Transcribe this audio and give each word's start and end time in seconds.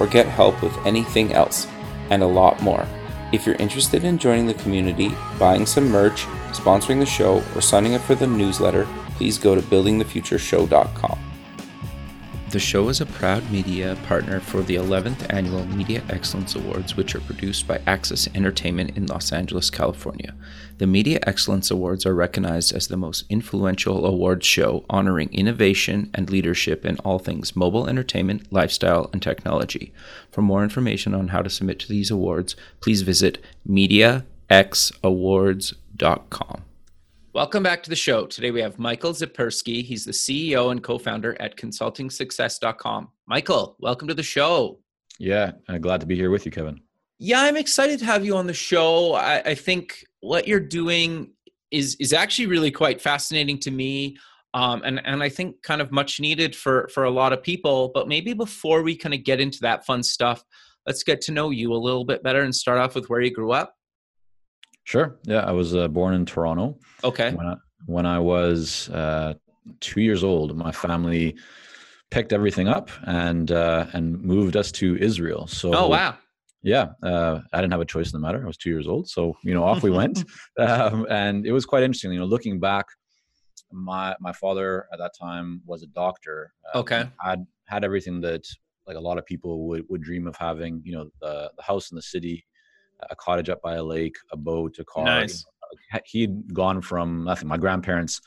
or 0.00 0.06
get 0.06 0.26
help 0.26 0.60
with 0.62 0.76
anything 0.86 1.32
else, 1.32 1.68
and 2.10 2.22
a 2.22 2.26
lot 2.26 2.60
more. 2.62 2.86
If 3.32 3.46
you're 3.46 3.56
interested 3.56 4.02
in 4.02 4.18
joining 4.18 4.46
the 4.46 4.54
community, 4.54 5.14
buying 5.38 5.66
some 5.66 5.88
merch, 5.88 6.24
sponsoring 6.50 6.98
the 6.98 7.06
show, 7.06 7.44
or 7.54 7.60
signing 7.60 7.94
up 7.94 8.02
for 8.02 8.16
the 8.16 8.26
newsletter, 8.26 8.88
please 9.16 9.38
go 9.38 9.54
to 9.54 9.62
buildingthefutureshow.com. 9.62 11.29
The 12.50 12.58
show 12.58 12.88
is 12.88 13.00
a 13.00 13.06
proud 13.06 13.48
media 13.52 13.96
partner 14.06 14.40
for 14.40 14.62
the 14.62 14.74
11th 14.74 15.32
Annual 15.32 15.68
Media 15.68 16.02
Excellence 16.08 16.56
Awards, 16.56 16.96
which 16.96 17.14
are 17.14 17.20
produced 17.20 17.68
by 17.68 17.80
Access 17.86 18.28
Entertainment 18.34 18.96
in 18.96 19.06
Los 19.06 19.30
Angeles, 19.30 19.70
California. 19.70 20.34
The 20.78 20.88
Media 20.88 21.20
Excellence 21.28 21.70
Awards 21.70 22.04
are 22.04 22.14
recognized 22.14 22.74
as 22.74 22.88
the 22.88 22.96
most 22.96 23.24
influential 23.28 24.04
awards 24.04 24.46
show 24.46 24.84
honoring 24.90 25.32
innovation 25.32 26.10
and 26.12 26.28
leadership 26.28 26.84
in 26.84 26.98
all 26.98 27.20
things 27.20 27.54
mobile 27.54 27.88
entertainment, 27.88 28.52
lifestyle, 28.52 29.10
and 29.12 29.22
technology. 29.22 29.92
For 30.32 30.42
more 30.42 30.64
information 30.64 31.14
on 31.14 31.28
how 31.28 31.42
to 31.42 31.50
submit 31.50 31.78
to 31.80 31.88
these 31.88 32.10
awards, 32.10 32.56
please 32.80 33.02
visit 33.02 33.38
MediaXAwards.com. 33.68 36.62
Welcome 37.32 37.62
back 37.62 37.84
to 37.84 37.90
the 37.90 37.94
show. 37.94 38.26
Today 38.26 38.50
we 38.50 38.60
have 38.60 38.80
Michael 38.80 39.12
Zipursky. 39.12 39.84
He's 39.84 40.04
the 40.04 40.10
CEO 40.10 40.72
and 40.72 40.82
co-founder 40.82 41.40
at 41.40 41.56
consultingsuccess.com. 41.56 43.08
Michael, 43.28 43.76
welcome 43.78 44.08
to 44.08 44.14
the 44.14 44.22
show. 44.24 44.80
Yeah, 45.20 45.52
I'm 45.68 45.80
glad 45.80 46.00
to 46.00 46.08
be 46.08 46.16
here 46.16 46.30
with 46.30 46.44
you, 46.44 46.50
Kevin. 46.50 46.80
Yeah, 47.20 47.42
I'm 47.42 47.56
excited 47.56 48.00
to 48.00 48.04
have 48.04 48.24
you 48.24 48.36
on 48.36 48.48
the 48.48 48.52
show. 48.52 49.14
I, 49.14 49.42
I 49.42 49.54
think 49.54 50.04
what 50.22 50.48
you're 50.48 50.58
doing 50.58 51.30
is 51.70 51.96
is 52.00 52.12
actually 52.12 52.46
really 52.46 52.72
quite 52.72 53.00
fascinating 53.00 53.60
to 53.60 53.70
me. 53.70 54.16
Um, 54.52 54.82
and 54.84 55.00
and 55.06 55.22
I 55.22 55.28
think 55.28 55.62
kind 55.62 55.80
of 55.80 55.92
much 55.92 56.18
needed 56.18 56.56
for 56.56 56.90
for 56.92 57.04
a 57.04 57.10
lot 57.10 57.32
of 57.32 57.44
people. 57.44 57.92
But 57.94 58.08
maybe 58.08 58.32
before 58.32 58.82
we 58.82 58.96
kind 58.96 59.14
of 59.14 59.22
get 59.22 59.38
into 59.38 59.60
that 59.60 59.86
fun 59.86 60.02
stuff, 60.02 60.42
let's 60.84 61.04
get 61.04 61.20
to 61.22 61.32
know 61.32 61.50
you 61.50 61.72
a 61.72 61.74
little 61.74 62.04
bit 62.04 62.24
better 62.24 62.42
and 62.42 62.52
start 62.52 62.78
off 62.78 62.96
with 62.96 63.08
where 63.08 63.20
you 63.20 63.30
grew 63.30 63.52
up. 63.52 63.76
Sure. 64.90 65.20
Yeah, 65.22 65.44
I 65.46 65.52
was 65.52 65.76
uh, 65.76 65.86
born 65.86 66.14
in 66.14 66.26
Toronto. 66.26 66.76
Okay. 67.04 67.32
When 67.32 67.46
I, 67.46 67.54
when 67.86 68.06
I 68.06 68.18
was 68.18 68.88
uh, 68.88 69.34
two 69.78 70.00
years 70.00 70.24
old, 70.24 70.56
my 70.56 70.72
family 70.72 71.36
picked 72.10 72.32
everything 72.32 72.66
up 72.66 72.90
and 73.04 73.52
uh, 73.52 73.86
and 73.92 74.20
moved 74.20 74.56
us 74.56 74.72
to 74.72 74.96
Israel. 74.96 75.46
So. 75.46 75.72
Oh 75.72 75.86
wow. 75.86 76.18
Yeah, 76.62 76.88
uh, 77.04 77.40
I 77.52 77.60
didn't 77.60 77.70
have 77.70 77.80
a 77.80 77.84
choice 77.84 78.12
in 78.12 78.20
the 78.20 78.26
matter. 78.26 78.42
I 78.42 78.46
was 78.48 78.56
two 78.56 78.68
years 78.68 78.88
old, 78.88 79.08
so 79.08 79.36
you 79.44 79.54
know, 79.54 79.62
off 79.62 79.84
we 79.84 79.92
went, 79.92 80.24
um, 80.58 81.06
and 81.08 81.46
it 81.46 81.52
was 81.52 81.64
quite 81.64 81.84
interesting. 81.84 82.12
You 82.12 82.18
know, 82.18 82.26
looking 82.26 82.58
back, 82.58 82.86
my 83.70 84.16
my 84.18 84.32
father 84.32 84.88
at 84.92 84.98
that 84.98 85.12
time 85.16 85.62
was 85.64 85.84
a 85.84 85.86
doctor. 85.86 86.52
Um, 86.74 86.80
okay. 86.80 87.04
Had 87.20 87.46
had 87.66 87.84
everything 87.84 88.20
that 88.22 88.44
like 88.88 88.96
a 88.96 89.00
lot 89.00 89.18
of 89.18 89.24
people 89.24 89.68
would 89.68 89.84
would 89.88 90.02
dream 90.02 90.26
of 90.26 90.34
having. 90.36 90.82
You 90.84 90.92
know, 90.96 91.10
the 91.20 91.52
the 91.56 91.62
house 91.62 91.92
in 91.92 91.94
the 91.94 92.02
city, 92.02 92.44
a 93.10 93.16
cottage 93.16 93.48
up 93.48 93.62
by 93.62 93.74
a 93.74 93.82
lake, 93.82 94.16
a 94.32 94.36
boat, 94.36 94.78
a 94.78 94.84
car. 94.84 95.04
Nice. 95.04 95.44
He'd 96.04 96.52
gone 96.52 96.82
from 96.82 97.24
nothing. 97.24 97.48
My 97.48 97.56
grandparents, 97.56 98.20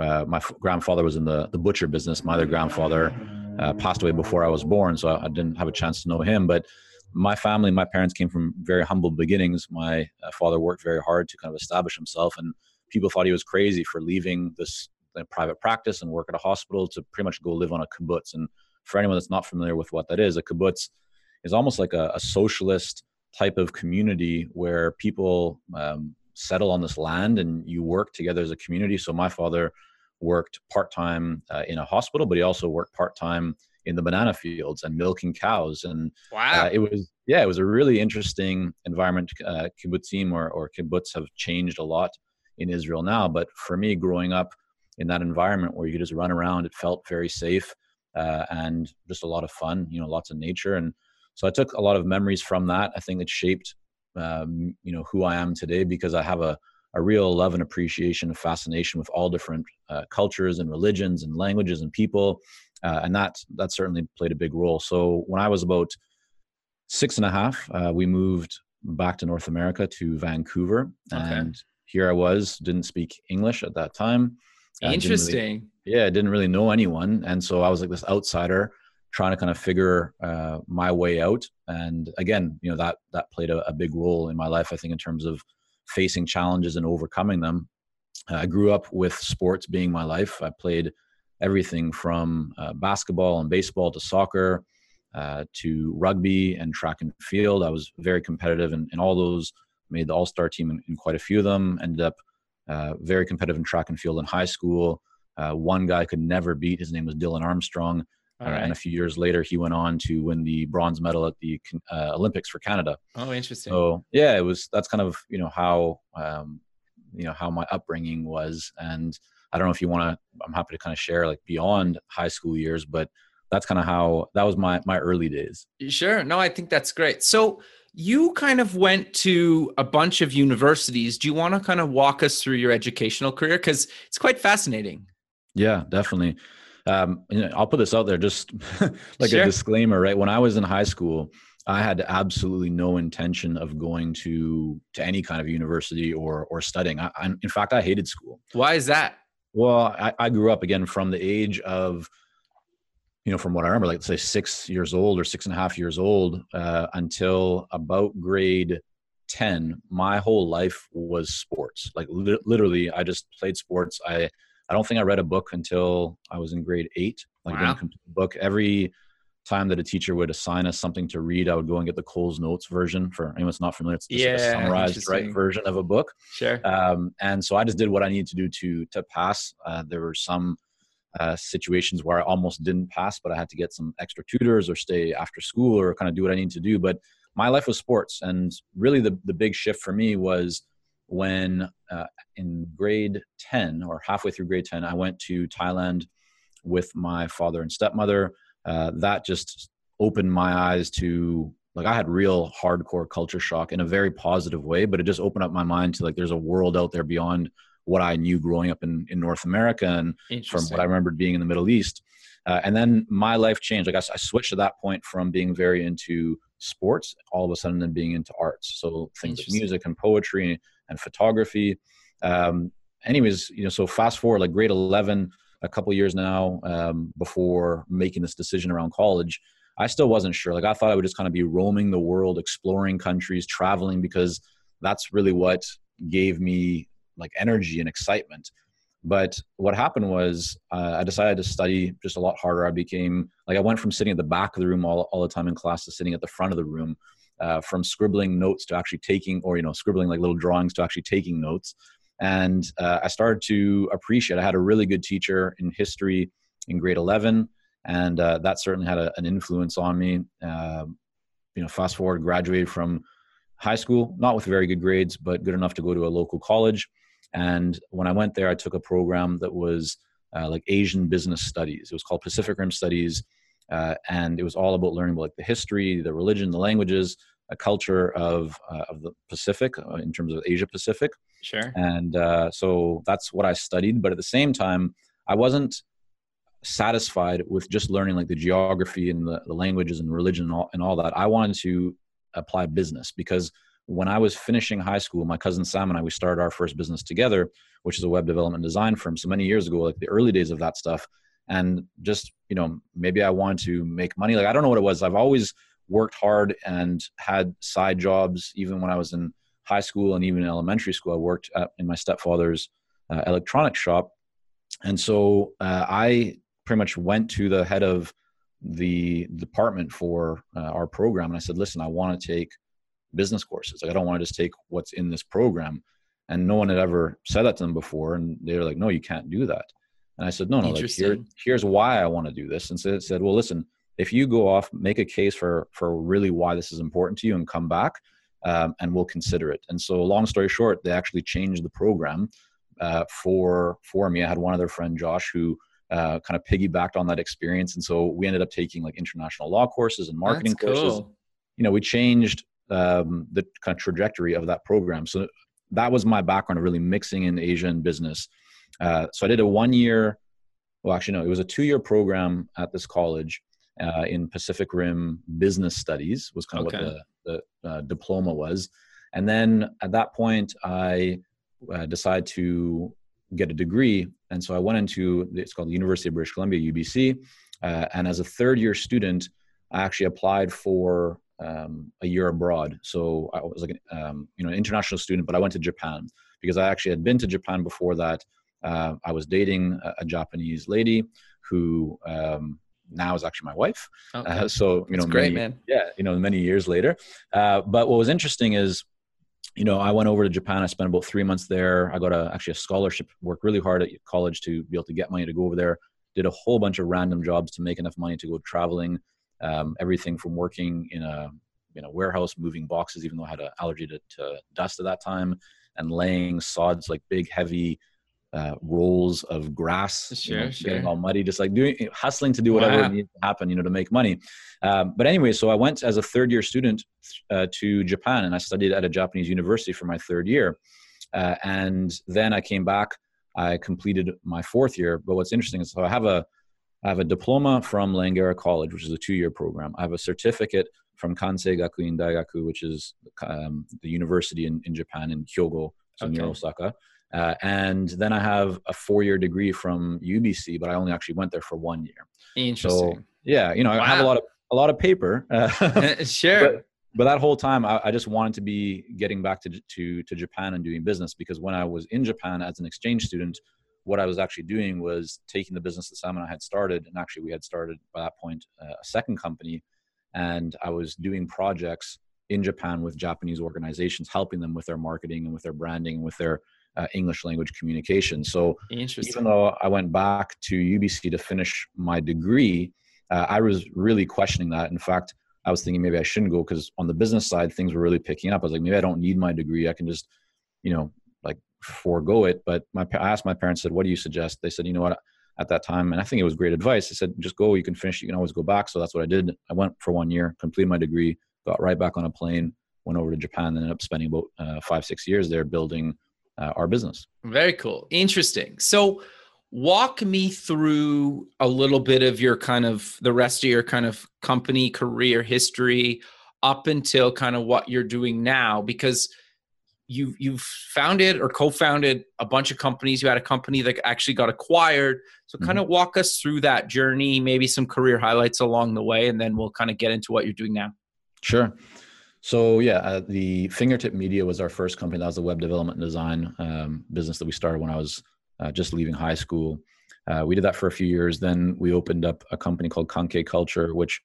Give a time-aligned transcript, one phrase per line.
[0.00, 2.24] uh, my f- grandfather was in the, the butcher business.
[2.24, 3.14] My other grandfather
[3.58, 6.20] uh, passed away before I was born, so I, didn't have a chance to know
[6.20, 6.46] him.
[6.46, 6.66] But
[7.12, 9.68] my family, my parents came from very humble beginnings.
[9.70, 12.54] My uh, father worked very hard to kind of establish himself, and
[12.88, 14.88] people thought he was crazy for leaving this
[15.30, 18.34] private practice and work at a hospital to pretty much go live on a kibbutz.
[18.34, 18.48] And
[18.84, 20.90] for anyone that's not familiar with what that is, a kibbutz
[21.44, 23.02] is almost like a, a socialist
[23.36, 28.50] type of community where people um, settle on this land and you work together as
[28.50, 28.98] a community.
[28.98, 29.72] So my father
[30.20, 33.56] worked part time uh, in a hospital, but he also worked part time
[33.86, 35.84] in the banana fields and milking cows.
[35.84, 39.30] And wow, uh, it was yeah, it was a really interesting environment.
[39.44, 42.10] Uh, kibbutzim or, or kibbutz have changed a lot
[42.58, 44.52] in Israel now, but for me, growing up
[44.98, 47.74] in that environment where you could just run around, it felt very safe
[48.14, 49.86] uh, and just a lot of fun.
[49.90, 50.92] You know, lots of nature and
[51.36, 52.90] so I took a lot of memories from that.
[52.96, 53.74] I think it shaped,
[54.16, 56.58] um, you know, who I am today because I have a,
[56.94, 61.36] a real love and appreciation and fascination with all different uh, cultures and religions and
[61.36, 62.40] languages and people.
[62.82, 64.80] Uh, and that, that certainly played a big role.
[64.80, 65.90] So when I was about
[66.88, 70.90] six and a half, uh, we moved back to North America to Vancouver.
[71.12, 71.22] Okay.
[71.22, 71.54] And
[71.84, 74.38] here I was, didn't speak English at that time.
[74.80, 75.68] Interesting.
[75.84, 77.24] Really, yeah, I didn't really know anyone.
[77.26, 78.72] And so I was like this outsider
[79.16, 81.42] trying to kind of figure uh, my way out.
[81.68, 84.74] And again, you know that that played a, a, big role in my life.
[84.74, 85.42] I think in terms of
[85.88, 87.66] facing challenges and overcoming them.
[88.30, 90.42] Uh, I grew up with sports being my life.
[90.42, 90.92] I played
[91.40, 94.64] everything from uh, basketball and baseball to soccer
[95.14, 97.62] uh, to rugby and track and field.
[97.62, 99.50] I was very competitive in, in all those.
[99.88, 101.78] Made the All Star team in, in, quite a few of them.
[101.82, 102.16] Ended up
[102.68, 105.00] uh, very competitive in track and field in high school.
[105.38, 106.80] Uh, one guy could never beat.
[106.80, 108.04] His name was Dylan Armstrong
[108.40, 108.62] right.
[108.62, 111.60] And a few years later, he went on to win the bronze medal at the
[111.90, 112.98] uh, Olympics for Canada.
[113.14, 113.72] Oh, interesting.
[113.72, 116.60] So yeah, it was that's kind of you know how um,
[117.14, 119.18] you know how my upbringing was, and
[119.52, 120.42] I don't know if you want to.
[120.44, 123.08] I'm happy to kind of share like beyond high school years, but
[123.50, 125.66] that's kind of how that was my my early days.
[125.88, 126.22] Sure.
[126.22, 127.22] No, I think that's great.
[127.22, 127.62] So
[127.94, 131.16] you kind of went to a bunch of universities.
[131.16, 134.38] Do you want to kind of walk us through your educational career because it's quite
[134.38, 135.06] fascinating?
[135.54, 136.36] Yeah, definitely
[136.86, 138.52] um, you know, I'll put this out there just
[139.18, 139.42] like sure.
[139.42, 140.16] a disclaimer, right?
[140.16, 141.32] When I was in high school,
[141.66, 146.60] I had absolutely no intention of going to to any kind of university or or
[146.60, 147.00] studying.
[147.00, 148.40] I, I, in fact, I hated school.
[148.52, 149.18] Why is that?
[149.52, 152.08] Well, I, I grew up again from the age of,
[153.24, 155.56] you know, from what I remember, like say six years old or six and a
[155.56, 158.80] half years old, uh, until about grade
[159.28, 164.28] 10 my whole life was sports like li- literally i just played sports i
[164.68, 167.24] I don't think I read a book until I was in grade eight.
[167.44, 167.76] Like wow.
[167.80, 168.92] a book every
[169.46, 171.94] time that a teacher would assign us something to read, I would go and get
[171.94, 173.10] the Coles Notes version.
[173.10, 175.82] For anyone that's not familiar, it's just yeah, like a summarized right version of a
[175.82, 176.12] book.
[176.32, 176.60] Sure.
[176.64, 179.54] Um, and so I just did what I needed to do to to pass.
[179.64, 180.56] Uh, there were some
[181.20, 184.68] uh, situations where I almost didn't pass, but I had to get some extra tutors
[184.68, 186.78] or stay after school or kind of do what I needed to do.
[186.78, 186.98] But
[187.36, 190.62] my life was sports, and really the the big shift for me was
[191.06, 192.06] when uh,
[192.36, 196.06] in grade 10 or halfway through grade 10 i went to thailand
[196.64, 198.32] with my father and stepmother.
[198.64, 199.70] Uh, that just
[200.00, 204.64] opened my eyes to like i had real hardcore culture shock in a very positive
[204.64, 207.04] way but it just opened up my mind to like there's a world out there
[207.04, 207.48] beyond
[207.84, 210.14] what i knew growing up in, in north america and
[210.46, 212.02] from what i remembered being in the middle east.
[212.46, 213.88] Uh, and then my life changed.
[213.88, 217.56] Like I, I switched to that point from being very into sports all of a
[217.56, 218.78] sudden then being into arts.
[218.80, 221.78] So things like music and poetry and photography.
[222.22, 222.72] Um,
[223.06, 225.30] anyways you know so fast forward like grade 11
[225.62, 229.40] a couple years now um, before making this decision around college
[229.78, 230.54] i still wasn't sure.
[230.54, 234.00] Like i thought i would just kind of be roaming the world exploring countries traveling
[234.00, 234.40] because
[234.82, 235.62] that's really what
[236.10, 238.50] gave me like energy and excitement.
[239.02, 242.66] But what happened was uh, i decided to study just a lot harder.
[242.66, 245.22] I became like i went from sitting at the back of the room all, all
[245.22, 246.96] the time in class to sitting at the front of the room
[247.40, 250.82] uh, from scribbling notes to actually taking or you know scribbling like little drawings to
[250.82, 251.74] actually taking notes.
[252.20, 256.30] And uh, i started to appreciate i had a really good teacher in history
[256.68, 257.48] in grade 11
[257.84, 260.20] and uh, that certainly had a, an influence on me.
[260.42, 260.98] Um,
[261.54, 263.02] you know fast forward graduated from
[263.56, 266.38] high school not with very good grades but good enough to go to a local
[266.38, 266.88] college.
[267.34, 269.98] And when i went there i took a program that was
[270.34, 271.88] uh, like asian business studies.
[271.90, 273.22] It was called pacific rim studies
[273.70, 277.16] uh, and it was all about learning about like the history the religion the languages
[277.50, 281.12] a culture of uh, of the Pacific uh, in terms of Asia Pacific.
[281.42, 281.72] Sure.
[281.76, 284.02] And uh, so that's what I studied.
[284.02, 284.94] But at the same time,
[285.28, 285.82] I wasn't
[286.64, 290.70] satisfied with just learning like the geography and the, the languages and religion and all,
[290.72, 291.16] and all that.
[291.16, 291.94] I wanted to
[292.34, 293.52] apply business because
[293.86, 296.76] when I was finishing high school, my cousin Sam and I we started our first
[296.76, 297.50] business together,
[297.84, 299.16] which is a web development design firm.
[299.16, 301.06] So many years ago, like the early days of that stuff,
[301.48, 304.36] and just you know maybe I wanted to make money.
[304.36, 305.02] Like I don't know what it was.
[305.02, 305.54] I've always
[305.88, 309.32] worked hard and had side jobs even when I was in
[309.64, 311.12] high school and even elementary school.
[311.12, 312.70] I worked at, in my stepfather's
[313.10, 314.10] uh, electronics shop.
[314.84, 318.12] And so uh, I pretty much went to the head of
[318.62, 322.50] the department for uh, our program and I said, listen, I want to take
[323.14, 323.82] business courses.
[323.82, 325.82] Like, I don't want to just take what's in this program.
[326.28, 328.16] And no one had ever said that to them before.
[328.16, 329.66] And they were like, no, you can't do that.
[330.18, 332.70] And I said, no, no, like here, here's why I want to do this.
[332.70, 333.66] And so it said, well, listen,
[333.98, 337.26] if you go off make a case for for really why this is important to
[337.26, 337.94] you and come back
[338.44, 339.60] um, and we'll consider it.
[339.68, 342.30] And so long story short they actually changed the program
[342.80, 344.22] uh, for for me.
[344.22, 345.58] I had one other friend josh who
[345.90, 347.76] uh, kind of piggybacked on that experience.
[347.76, 351.00] And so we ended up taking like international law courses and marketing courses.
[351.56, 355.06] you know we changed um, the kind of trajectory of that program.
[355.06, 355.28] So
[355.70, 358.28] that was my background of really mixing in asia and business
[358.80, 360.18] uh, so i did a one year
[360.82, 363.42] well actually no it was a two year program at this college
[363.80, 366.84] uh, in Pacific Rim Business Studies was kind of okay.
[366.84, 366.94] what
[367.24, 368.68] the, the uh, diploma was.
[369.12, 371.18] And then at that point, I
[371.72, 372.94] uh, decided to
[373.34, 374.06] get a degree.
[374.30, 377.18] And so I went into, it's called the University of British Columbia, UBC.
[377.62, 379.28] Uh, and as a third year student,
[379.72, 382.78] I actually applied for um, a year abroad.
[382.82, 386.06] So I was like, um, you know, an international student, but I went to Japan
[386.40, 388.24] because I actually had been to Japan before that.
[388.66, 391.04] Uh, I was dating a, a Japanese lady
[391.48, 392.58] who um,
[392.90, 393.88] now is actually my wife.
[394.14, 394.28] Okay.
[394.30, 395.60] Uh, so you know, great, many, man.
[395.68, 396.96] Yeah, you know, many years later.
[397.32, 398.84] Uh, but what was interesting is,
[399.54, 400.62] you know, I went over to Japan.
[400.62, 401.94] I spent about three months there.
[401.94, 403.08] I got a actually a scholarship.
[403.22, 405.78] Worked really hard at college to be able to get money to go over there.
[406.16, 408.98] Did a whole bunch of random jobs to make enough money to go traveling.
[409.40, 411.30] Um, everything from working in a
[411.76, 414.86] in a warehouse moving boxes, even though I had an allergy to, to dust at
[414.86, 415.38] that time,
[415.76, 417.78] and laying sods like big heavy
[418.36, 420.70] uh, rolls of grass, sure, you know, sure.
[420.70, 422.88] getting all muddy, just like doing hustling to do whatever wow.
[422.88, 424.18] needs to happen, you know, to make money.
[424.62, 426.84] Um, but anyway, so I went as a third year student
[427.30, 430.58] uh, to Japan, and I studied at a Japanese university for my third year.
[431.14, 432.90] Uh, and then I came back.
[433.36, 434.98] I completed my fourth year.
[434.98, 436.26] But what's interesting is so I have a
[436.84, 439.74] I have a diploma from Langara College, which is a two-year program.
[439.78, 442.94] I have a certificate from Kwansei Gakuin Daigaku, which is
[443.26, 446.16] um, the university in, in Japan in Hyogo, so okay.
[446.16, 446.74] near Osaka.
[447.16, 451.14] Uh, and then I have a four year degree from UBC, but I only actually
[451.14, 452.06] went there for one year.
[452.36, 452.96] Interesting.
[452.96, 453.80] So, yeah, you know, wow.
[453.80, 455.26] I have a lot of a lot of paper.
[455.30, 455.48] Uh,
[456.04, 456.40] sure.
[456.40, 460.02] But, but, that whole time, I, I, just wanted to be getting back to, to
[460.02, 463.38] to Japan and doing business because when I was in Japan as an exchange student,
[463.84, 466.86] what I was actually doing was taking the business that Sam and I had started,
[466.86, 469.62] and actually we had started by that point uh, a second company,
[470.12, 475.24] and I was doing projects in Japan with Japanese organizations, helping them with their marketing
[475.24, 476.42] and with their branding, and with their
[476.76, 478.22] uh, English language communication.
[478.24, 478.56] So
[479.08, 482.72] even though I went back to UBC to finish my degree,
[483.10, 484.70] uh, I was really questioning that.
[484.70, 485.14] In fact,
[485.44, 488.00] I was thinking maybe I shouldn't go because on the business side, things were really
[488.00, 488.42] picking up.
[488.42, 489.68] I was like, maybe I don't need my degree.
[489.68, 490.08] I can just,
[490.62, 490.92] you know,
[491.22, 492.42] like forego it.
[492.44, 494.38] But my, I asked my parents, said, what do you suggest?
[494.42, 494.98] They said, you know what,
[495.38, 496.88] at that time, and I think it was great advice.
[496.88, 498.68] They said, just go, you can finish, you can always go back.
[498.68, 499.30] So that's what I did.
[499.50, 501.16] I went for one year, completed my degree,
[501.46, 502.52] got right back on a plane,
[502.84, 505.94] went over to Japan, and ended up spending about uh, five, six years there building
[506.38, 507.06] uh, our business.
[507.24, 507.86] Very cool.
[507.90, 508.58] Interesting.
[508.58, 509.02] So,
[509.52, 513.86] walk me through a little bit of your kind of the rest of your kind
[513.86, 516.00] of company career history
[516.42, 519.08] up until kind of what you're doing now because
[519.88, 524.14] you've you've founded or co-founded a bunch of companies you had a company that actually
[524.14, 525.60] got acquired so kind mm-hmm.
[525.60, 529.36] of walk us through that journey maybe some career highlights along the way and then
[529.36, 530.72] we'll kind of get into what you're doing now
[531.22, 531.52] sure
[532.20, 534.98] so yeah, uh, the Fingertip Media was our first company.
[534.98, 538.02] That was the web development and design um, business that we started when I was
[538.40, 539.58] uh, just leaving high school.
[540.08, 541.18] Uh, we did that for a few years.
[541.18, 544.00] Then we opened up a company called Kankei Culture, which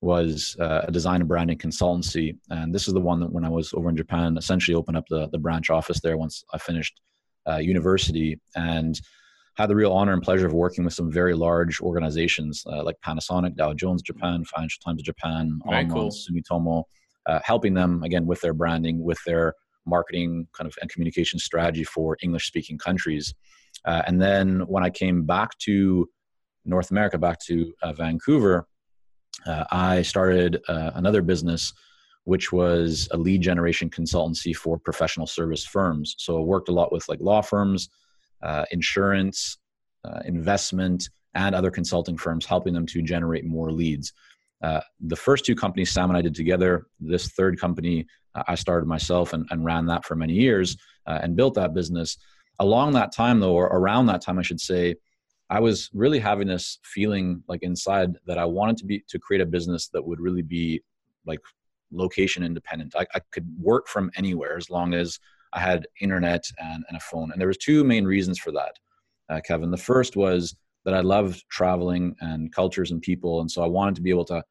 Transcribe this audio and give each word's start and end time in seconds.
was 0.00 0.56
uh, 0.60 0.82
a 0.86 0.92
design 0.92 1.20
and 1.20 1.28
branding 1.28 1.58
consultancy. 1.58 2.36
And 2.50 2.74
this 2.74 2.86
is 2.86 2.94
the 2.94 3.00
one 3.00 3.20
that 3.20 3.32
when 3.32 3.44
I 3.44 3.48
was 3.48 3.72
over 3.74 3.88
in 3.88 3.96
Japan, 3.96 4.36
essentially 4.36 4.74
opened 4.74 4.96
up 4.96 5.06
the, 5.08 5.28
the 5.28 5.38
branch 5.38 5.70
office 5.70 6.00
there 6.00 6.16
once 6.16 6.44
I 6.52 6.58
finished 6.58 7.00
uh, 7.48 7.56
university 7.56 8.38
and 8.54 9.00
had 9.56 9.68
the 9.68 9.74
real 9.74 9.92
honor 9.92 10.12
and 10.12 10.22
pleasure 10.22 10.46
of 10.46 10.52
working 10.52 10.84
with 10.84 10.94
some 10.94 11.10
very 11.10 11.34
large 11.34 11.80
organizations 11.80 12.62
uh, 12.66 12.84
like 12.84 12.96
Panasonic, 13.04 13.56
Dow 13.56 13.72
Jones 13.72 14.02
Japan, 14.02 14.44
Financial 14.44 14.80
Times 14.84 15.02
Japan, 15.02 15.58
cool. 15.90 16.10
Sumitomo, 16.10 16.84
uh, 17.28 17.40
helping 17.44 17.74
them 17.74 18.02
again 18.02 18.26
with 18.26 18.40
their 18.40 18.54
branding, 18.54 19.04
with 19.04 19.22
their 19.24 19.54
marketing 19.86 20.48
kind 20.52 20.66
of 20.66 20.74
and 20.80 20.90
communication 20.90 21.38
strategy 21.38 21.84
for 21.84 22.16
English 22.22 22.46
speaking 22.46 22.78
countries. 22.78 23.34
Uh, 23.84 24.02
and 24.06 24.20
then 24.20 24.60
when 24.66 24.82
I 24.82 24.90
came 24.90 25.24
back 25.24 25.56
to 25.58 26.08
North 26.64 26.90
America, 26.90 27.18
back 27.18 27.38
to 27.46 27.72
uh, 27.82 27.92
Vancouver, 27.92 28.66
uh, 29.46 29.64
I 29.70 30.02
started 30.02 30.60
uh, 30.68 30.90
another 30.94 31.22
business 31.22 31.72
which 32.24 32.52
was 32.52 33.08
a 33.12 33.16
lead 33.16 33.40
generation 33.40 33.88
consultancy 33.88 34.54
for 34.54 34.78
professional 34.78 35.26
service 35.26 35.64
firms. 35.64 36.14
So 36.18 36.36
I 36.36 36.42
worked 36.42 36.68
a 36.68 36.72
lot 36.72 36.92
with 36.92 37.08
like 37.08 37.20
law 37.22 37.40
firms, 37.40 37.88
uh, 38.42 38.66
insurance, 38.70 39.56
investment, 40.26 41.08
and 41.34 41.54
other 41.54 41.70
consulting 41.70 42.18
firms, 42.18 42.44
helping 42.44 42.74
them 42.74 42.86
to 42.86 43.00
generate 43.00 43.46
more 43.46 43.72
leads. 43.72 44.12
Uh, 44.62 44.80
the 45.00 45.16
first 45.16 45.44
two 45.44 45.54
companies 45.54 45.92
Sam 45.92 46.10
and 46.10 46.16
I 46.16 46.22
did 46.22 46.34
together, 46.34 46.86
this 47.00 47.28
third 47.28 47.60
company 47.60 48.06
uh, 48.34 48.42
I 48.48 48.54
started 48.54 48.86
myself 48.86 49.32
and, 49.32 49.46
and, 49.50 49.64
ran 49.64 49.86
that 49.86 50.04
for 50.04 50.16
many 50.16 50.34
years 50.34 50.76
uh, 51.06 51.20
and 51.22 51.36
built 51.36 51.54
that 51.54 51.74
business. 51.74 52.16
Along 52.58 52.92
that 52.92 53.12
time, 53.12 53.38
though, 53.38 53.54
or 53.54 53.66
around 53.66 54.06
that 54.06 54.20
time, 54.20 54.38
I 54.38 54.42
should 54.42 54.60
say, 54.60 54.96
I 55.50 55.60
was 55.60 55.90
really 55.94 56.18
having 56.18 56.48
this 56.48 56.78
feeling 56.82 57.42
like 57.48 57.62
inside 57.62 58.18
that 58.26 58.36
I 58.36 58.44
wanted 58.44 58.76
to 58.78 58.84
be 58.84 59.02
to 59.08 59.18
create 59.18 59.40
a 59.40 59.46
business 59.46 59.88
that 59.88 60.04
would 60.04 60.20
really 60.20 60.42
be 60.42 60.82
like 61.24 61.40
location 61.90 62.42
independent. 62.42 62.94
I, 62.96 63.06
I 63.14 63.20
could 63.32 63.48
work 63.58 63.86
from 63.86 64.10
anywhere 64.16 64.56
as 64.56 64.68
long 64.68 64.92
as 64.92 65.18
I 65.52 65.60
had 65.60 65.86
internet 66.00 66.44
and, 66.58 66.84
and 66.88 66.96
a 66.96 67.00
phone. 67.00 67.32
And 67.32 67.40
there 67.40 67.48
was 67.48 67.56
two 67.56 67.84
main 67.84 68.04
reasons 68.04 68.38
for 68.38 68.52
that, 68.52 68.72
uh, 69.30 69.40
Kevin. 69.42 69.70
The 69.70 69.76
first 69.78 70.16
was 70.16 70.54
that 70.84 70.94
I 70.94 71.00
loved 71.00 71.44
traveling 71.50 72.14
and 72.20 72.52
cultures 72.52 72.90
and 72.90 73.02
people, 73.02 73.40
and 73.40 73.50
so 73.50 73.62
I 73.62 73.66
wanted 73.66 73.96
to 73.96 74.02
be 74.02 74.10
able 74.10 74.24
to 74.26 74.42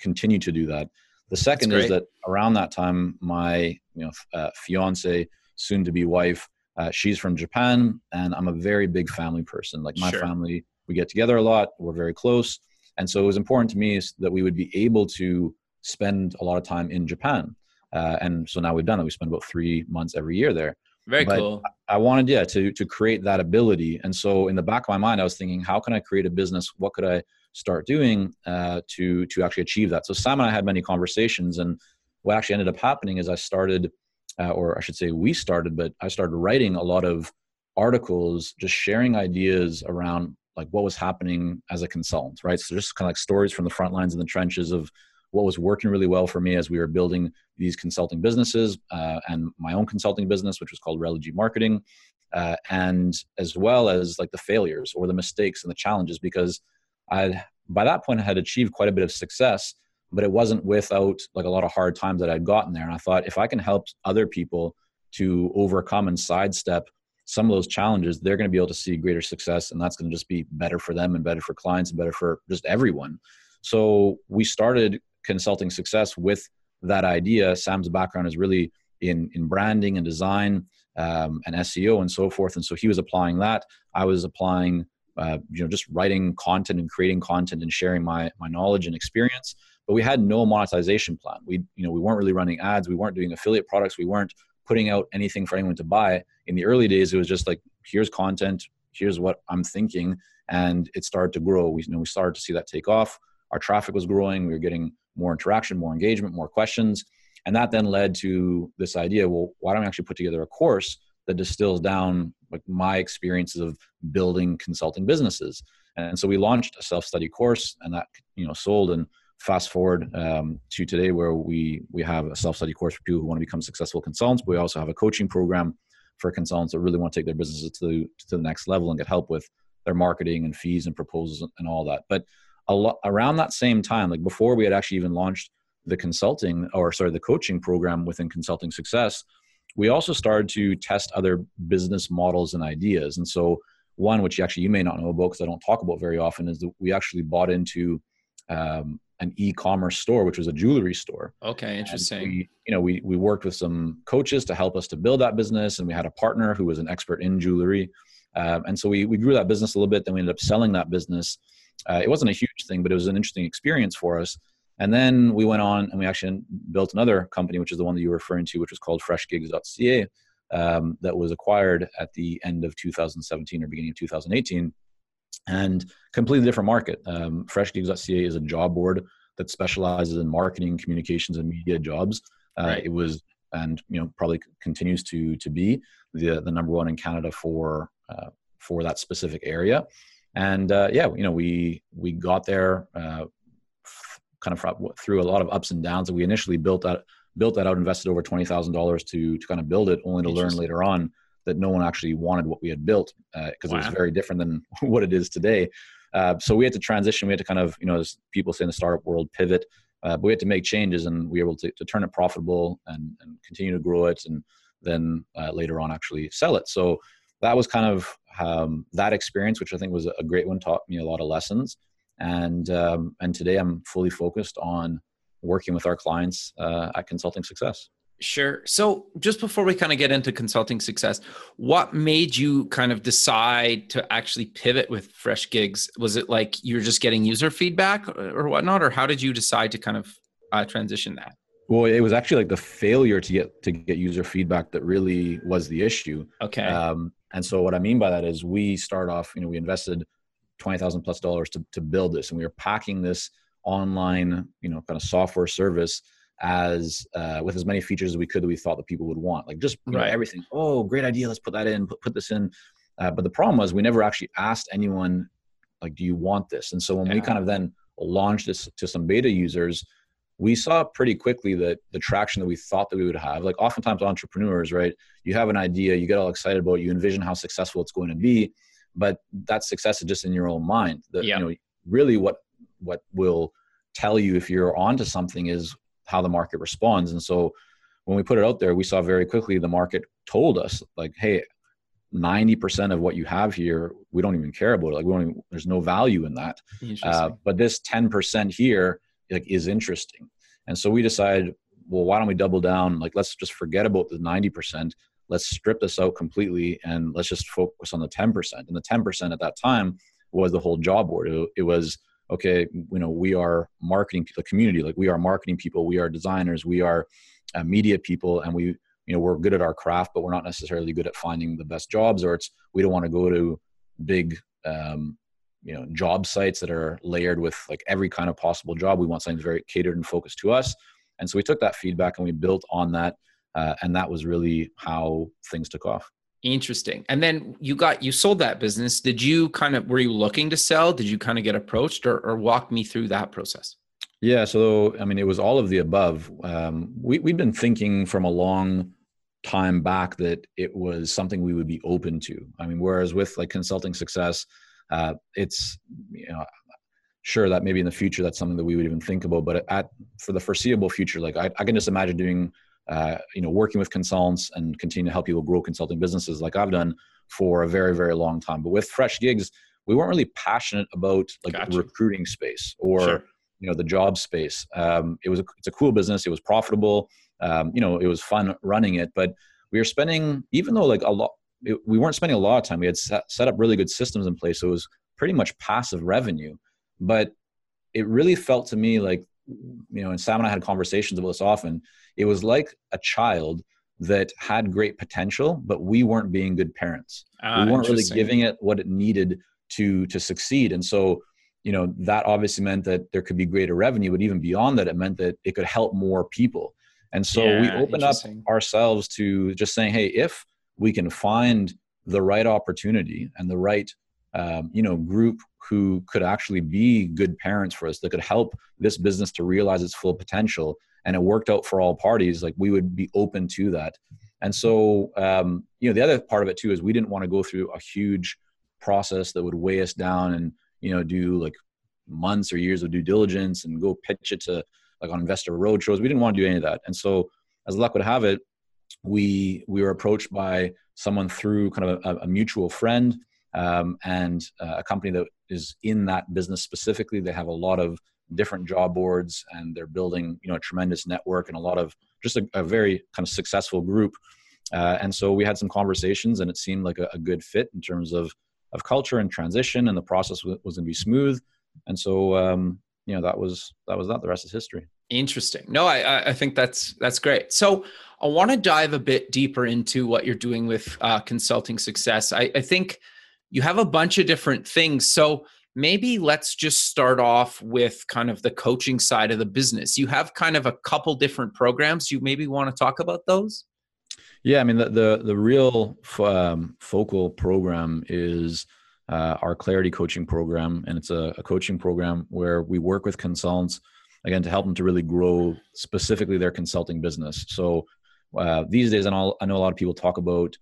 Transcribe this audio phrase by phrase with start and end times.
[0.00, 0.88] continue to do that.
[1.30, 6.04] The second is that around that time, my you know uh, fiance, soon to be
[6.04, 9.82] wife, uh, she's from Japan, and I'm a very big family person.
[9.82, 10.20] Like my sure.
[10.20, 11.70] family, we get together a lot.
[11.78, 12.60] We're very close,
[12.98, 16.44] and so it was important to me that we would be able to spend a
[16.44, 17.54] lot of time in Japan.
[17.92, 19.04] Uh, and so now we've done it.
[19.04, 20.76] We spend about three months every year there.
[21.06, 21.62] Very but cool.
[21.88, 24.00] I wanted, yeah, to to create that ability.
[24.04, 26.26] And so in the back of my mind, I was thinking, how can I create
[26.26, 26.72] a business?
[26.78, 30.06] What could I start doing uh, to to actually achieve that?
[30.06, 31.78] So Sam and I had many conversations, and
[32.22, 33.90] what actually ended up happening is I started,
[34.38, 37.30] uh, or I should say, we started, but I started writing a lot of
[37.76, 42.58] articles, just sharing ideas around like what was happening as a consultant, right?
[42.58, 44.90] So just kind of like stories from the front lines and the trenches of
[45.34, 49.18] what was working really well for me as we were building these consulting businesses uh,
[49.28, 51.82] and my own consulting business, which was called Relogy Marketing,
[52.32, 56.60] uh, and as well as like the failures or the mistakes and the challenges, because
[57.10, 59.74] I by that point I had achieved quite a bit of success,
[60.12, 62.84] but it wasn't without like a lot of hard times that I'd gotten there.
[62.84, 64.76] And I thought if I can help other people
[65.12, 66.88] to overcome and sidestep
[67.24, 69.96] some of those challenges, they're going to be able to see greater success, and that's
[69.96, 72.64] going to just be better for them and better for clients and better for just
[72.66, 73.18] everyone.
[73.62, 76.48] So we started consulting success with
[76.82, 77.56] that idea.
[77.56, 80.66] Sam's background is really in in branding and design
[80.96, 83.64] um, and SEO and so forth, and so he was applying that.
[83.94, 88.30] I was applying, uh, you know, just writing content and creating content and sharing my
[88.38, 89.56] my knowledge and experience.
[89.86, 91.38] But we had no monetization plan.
[91.44, 92.88] We you know we weren't really running ads.
[92.88, 93.98] We weren't doing affiliate products.
[93.98, 94.32] We weren't
[94.66, 96.22] putting out anything for anyone to buy.
[96.46, 100.16] In the early days, it was just like here's content, here's what I'm thinking,
[100.48, 101.68] and it started to grow.
[101.68, 103.18] We you know we started to see that take off.
[103.54, 104.46] Our traffic was growing.
[104.46, 107.04] We were getting more interaction, more engagement, more questions.
[107.46, 110.46] And that then led to this idea well, why don't we actually put together a
[110.46, 113.78] course that distills down like my experiences of
[114.10, 115.62] building consulting businesses?
[115.96, 118.90] And so we launched a self study course, and that you know sold.
[118.90, 119.06] And
[119.38, 123.20] fast forward um, to today, where we we have a self study course for people
[123.20, 124.42] who want to become successful consultants.
[124.42, 125.78] But we also have a coaching program
[126.18, 128.98] for consultants that really want to take their businesses to to the next level and
[128.98, 129.48] get help with
[129.84, 132.02] their marketing and fees and proposals and all that.
[132.08, 132.24] But
[132.68, 135.50] a lot around that same time, like before we had actually even launched
[135.86, 139.24] the consulting or sorry, the coaching program within Consulting Success,
[139.76, 143.18] we also started to test other business models and ideas.
[143.18, 143.58] And so
[143.96, 146.48] one, which actually you may not know about because I don't talk about very often,
[146.48, 148.00] is that we actually bought into
[148.48, 151.32] um, an e-commerce store, which was a jewelry store.
[151.42, 152.28] Okay, interesting.
[152.28, 155.36] we, you know, we we worked with some coaches to help us to build that
[155.36, 157.90] business, and we had a partner who was an expert in jewelry,
[158.34, 160.04] um, and so we we grew that business a little bit.
[160.04, 161.38] Then we ended up selling that business.
[161.88, 164.38] Uh, it wasn't a huge thing, but it was an interesting experience for us.
[164.78, 166.40] And then we went on and we actually
[166.72, 169.02] built another company, which is the one that you were referring to, which was called
[169.02, 170.06] FreshGigs.ca,
[170.52, 174.72] um, that was acquired at the end of 2017 or beginning of 2018
[175.48, 177.00] and completely different market.
[177.06, 179.04] Um, FreshGigs.ca is a job board
[179.36, 182.22] that specializes in marketing, communications, and media jobs.
[182.58, 182.84] Uh, right.
[182.84, 185.80] It was, and you know, probably continues to to be
[186.12, 189.84] the the number one in Canada for uh, for that specific area.
[190.34, 193.26] And uh, yeah, you know, we we got there uh,
[194.40, 196.08] kind of through a lot of ups and downs.
[196.08, 197.04] And we initially built that
[197.36, 200.22] built that out, invested over twenty thousand dollars to to kind of build it, only
[200.22, 201.10] to learn later on
[201.46, 203.80] that no one actually wanted what we had built because uh, wow.
[203.80, 205.68] it was very different than what it is today.
[206.14, 207.26] Uh, so we had to transition.
[207.26, 209.66] We had to kind of, you know, as people say in the startup world, pivot.
[210.04, 212.12] Uh, but we had to make changes, and we were able to, to turn it
[212.12, 214.44] profitable and, and continue to grow it, and
[214.82, 216.68] then uh, later on actually sell it.
[216.68, 216.98] So
[217.40, 218.06] that was kind of
[218.38, 221.26] um, that experience, which I think was a great one, taught me a lot of
[221.26, 221.76] lessons.
[222.18, 225.00] And um, and today I'm fully focused on
[225.42, 227.88] working with our clients uh, at Consulting Success.
[228.20, 228.62] Sure.
[228.64, 231.20] So, just before we kind of get into consulting success,
[231.56, 235.90] what made you kind of decide to actually pivot with Fresh Gigs?
[235.98, 239.72] Was it like you're just getting user feedback or whatnot, or how did you decide
[239.72, 240.08] to kind of
[240.52, 241.34] uh, transition that?
[241.68, 245.40] Well, it was actually like the failure to get to get user feedback that really
[245.44, 246.26] was the issue.
[246.40, 246.62] Okay.
[246.62, 249.32] Um, and so, what I mean by that is, we start off.
[249.34, 250.04] You know, we invested
[250.58, 253.30] twenty thousand plus dollars to to build this, and we were packing this
[253.64, 256.00] online, you know, kind of software service
[256.40, 259.18] as uh, with as many features as we could that we thought that people would
[259.18, 259.46] want.
[259.46, 259.94] Like just right.
[259.94, 260.44] know, everything.
[260.52, 261.28] Oh, great idea.
[261.28, 261.86] Let's put that in.
[261.86, 262.50] Put, put this in.
[262.98, 265.28] Uh, but the problem was we never actually asked anyone
[265.82, 266.72] like, do you want this?
[266.72, 267.14] And so when yeah.
[267.14, 269.84] we kind of then launched this to some beta users,
[270.38, 273.44] we saw pretty quickly that the traction that we thought that we would have.
[273.44, 274.92] Like oftentimes entrepreneurs, right?
[275.22, 277.92] You have an idea, you get all excited about it, you envision how successful it's
[277.92, 278.52] going to be,
[278.96, 281.04] but that success is just in your own mind.
[281.12, 281.38] That yeah.
[281.38, 281.54] you know,
[281.88, 282.36] really what
[282.80, 283.52] what will
[283.94, 285.74] tell you if you're onto something is
[286.06, 287.12] how the market responds.
[287.12, 287.52] And so
[288.04, 291.14] when we put it out there, we saw very quickly the market told us like,
[291.16, 291.42] hey,
[292.12, 294.94] 90% of what you have here, we don't even care about it.
[294.94, 296.60] Like we don't even, there's no value in that.
[297.02, 300.28] Uh, but this 10% here like is interesting.
[300.66, 301.54] And so we decided,
[301.88, 302.98] well, why don't we double down?
[302.98, 304.92] Like, let's just forget about the 90%.
[305.28, 308.52] Let's strip this out completely and let's just focus on the 10%.
[308.52, 309.98] And the 10% at that time
[310.32, 311.28] was the whole job board.
[311.28, 311.98] It, it was
[312.30, 316.08] okay you know we are marketing the community like we are marketing people we are
[316.08, 317.06] designers we are
[317.54, 318.64] uh, media people and we
[319.06, 321.64] you know we're good at our craft but we're not necessarily good at finding the
[321.64, 323.60] best jobs or it's we don't want to go to
[324.04, 325.18] big um,
[325.64, 329.06] you know job sites that are layered with like every kind of possible job we
[329.06, 330.74] want something very catered and focused to us
[331.18, 333.16] and so we took that feedback and we built on that
[333.54, 336.10] uh, and that was really how things took off
[336.44, 337.06] Interesting.
[337.08, 339.00] And then you got you sold that business.
[339.00, 340.92] Did you kind of were you looking to sell?
[340.92, 343.76] Did you kind of get approached or, or walk me through that process?
[344.20, 344.44] Yeah.
[344.44, 346.30] So I mean, it was all of the above.
[346.42, 348.92] Um, we we've been thinking from a long
[349.42, 352.46] time back that it was something we would be open to.
[352.58, 354.44] I mean, whereas with like consulting success,
[354.94, 355.78] uh, it's
[356.10, 356.44] you know
[357.22, 359.64] sure that maybe in the future that's something that we would even think about but
[359.68, 362.52] at for the foreseeable future like i, I can just imagine doing
[362.88, 366.56] uh, you know, working with consultants and continue to help people grow consulting businesses like
[366.56, 366.94] I've done
[367.28, 368.62] for a very, very long time.
[368.62, 369.50] But with Fresh Gigs,
[369.86, 371.70] we weren't really passionate about like gotcha.
[371.70, 373.24] the recruiting space or sure.
[373.60, 374.66] you know the job space.
[374.74, 376.26] Um, it was a, it's a cool business.
[376.26, 377.08] It was profitable.
[377.40, 379.12] Um, you know, it was fun running it.
[379.14, 379.34] But
[379.72, 381.30] we were spending even though like a lot,
[381.64, 382.80] it, we weren't spending a lot of time.
[382.80, 385.56] We had set, set up really good systems in place, so it was pretty much
[385.58, 386.56] passive revenue.
[387.00, 387.32] But
[387.92, 391.28] it really felt to me like you know, and Sam and I had conversations about
[391.28, 391.82] this often.
[392.16, 393.62] It was like a child
[394.00, 397.24] that had great potential, but we weren't being good parents.
[397.42, 399.38] Ah, we weren't really giving it what it needed
[399.70, 400.72] to to succeed.
[400.72, 401.22] And so,
[401.62, 404.88] you know, that obviously meant that there could be greater revenue, but even beyond that,
[404.88, 406.74] it meant that it could help more people.
[407.12, 408.16] And so yeah, we opened up
[408.48, 410.44] ourselves to just saying, hey, if
[410.76, 411.74] we can find
[412.06, 413.90] the right opportunity and the right
[414.34, 418.54] um, you know group who could actually be good parents for us that could help
[418.78, 420.76] this business to realize its full potential.
[421.06, 423.96] And it worked out for all parties like we would be open to that.
[424.42, 427.22] And so um, you know the other part of it too is we didn't want
[427.22, 428.36] to go through a huge
[428.80, 431.54] process that would weigh us down and you know do like
[432.06, 434.62] months or years of due diligence and go pitch it to
[435.00, 436.00] like on investor roadshows.
[436.00, 436.80] We didn't want to do any of that.
[436.86, 437.30] And so
[437.66, 438.40] as luck would have it
[439.02, 443.16] we we were approached by someone through kind of a, a mutual friend
[443.54, 447.20] um, and uh, a company that is in that business specifically.
[447.20, 447.98] They have a lot of
[448.34, 451.94] different job boards, and they're building you know a tremendous network and a lot of
[452.22, 454.14] just a, a very kind of successful group.
[454.72, 457.68] Uh, and so we had some conversations, and it seemed like a, a, good fit
[457.74, 458.32] in terms of
[458.72, 461.40] of culture and transition, and the process was, was going to be smooth.
[461.86, 464.22] And so um, you know that was that was that.
[464.22, 464.86] The rest is history.
[465.10, 465.64] Interesting.
[465.68, 467.52] No, I I think that's that's great.
[467.52, 467.84] So
[468.24, 472.32] I want to dive a bit deeper into what you're doing with uh, consulting success.
[472.32, 472.98] I, I think
[473.50, 475.10] you have a bunch of different things.
[475.10, 475.44] So
[475.76, 479.98] maybe let's just start off with kind of the coaching side of the business.
[479.98, 482.10] You have kind of a couple different programs.
[482.10, 483.66] You maybe want to talk about those?
[484.42, 488.66] Yeah, I mean the the, the real um, focal program is
[489.08, 493.18] uh, our Clarity Coaching Program, and it's a, a coaching program where we work with
[493.18, 493.80] consultants
[494.24, 497.44] again to help them to really grow specifically their consulting business.
[497.48, 497.86] So
[498.36, 500.56] uh, these days, and I know a lot of people talk about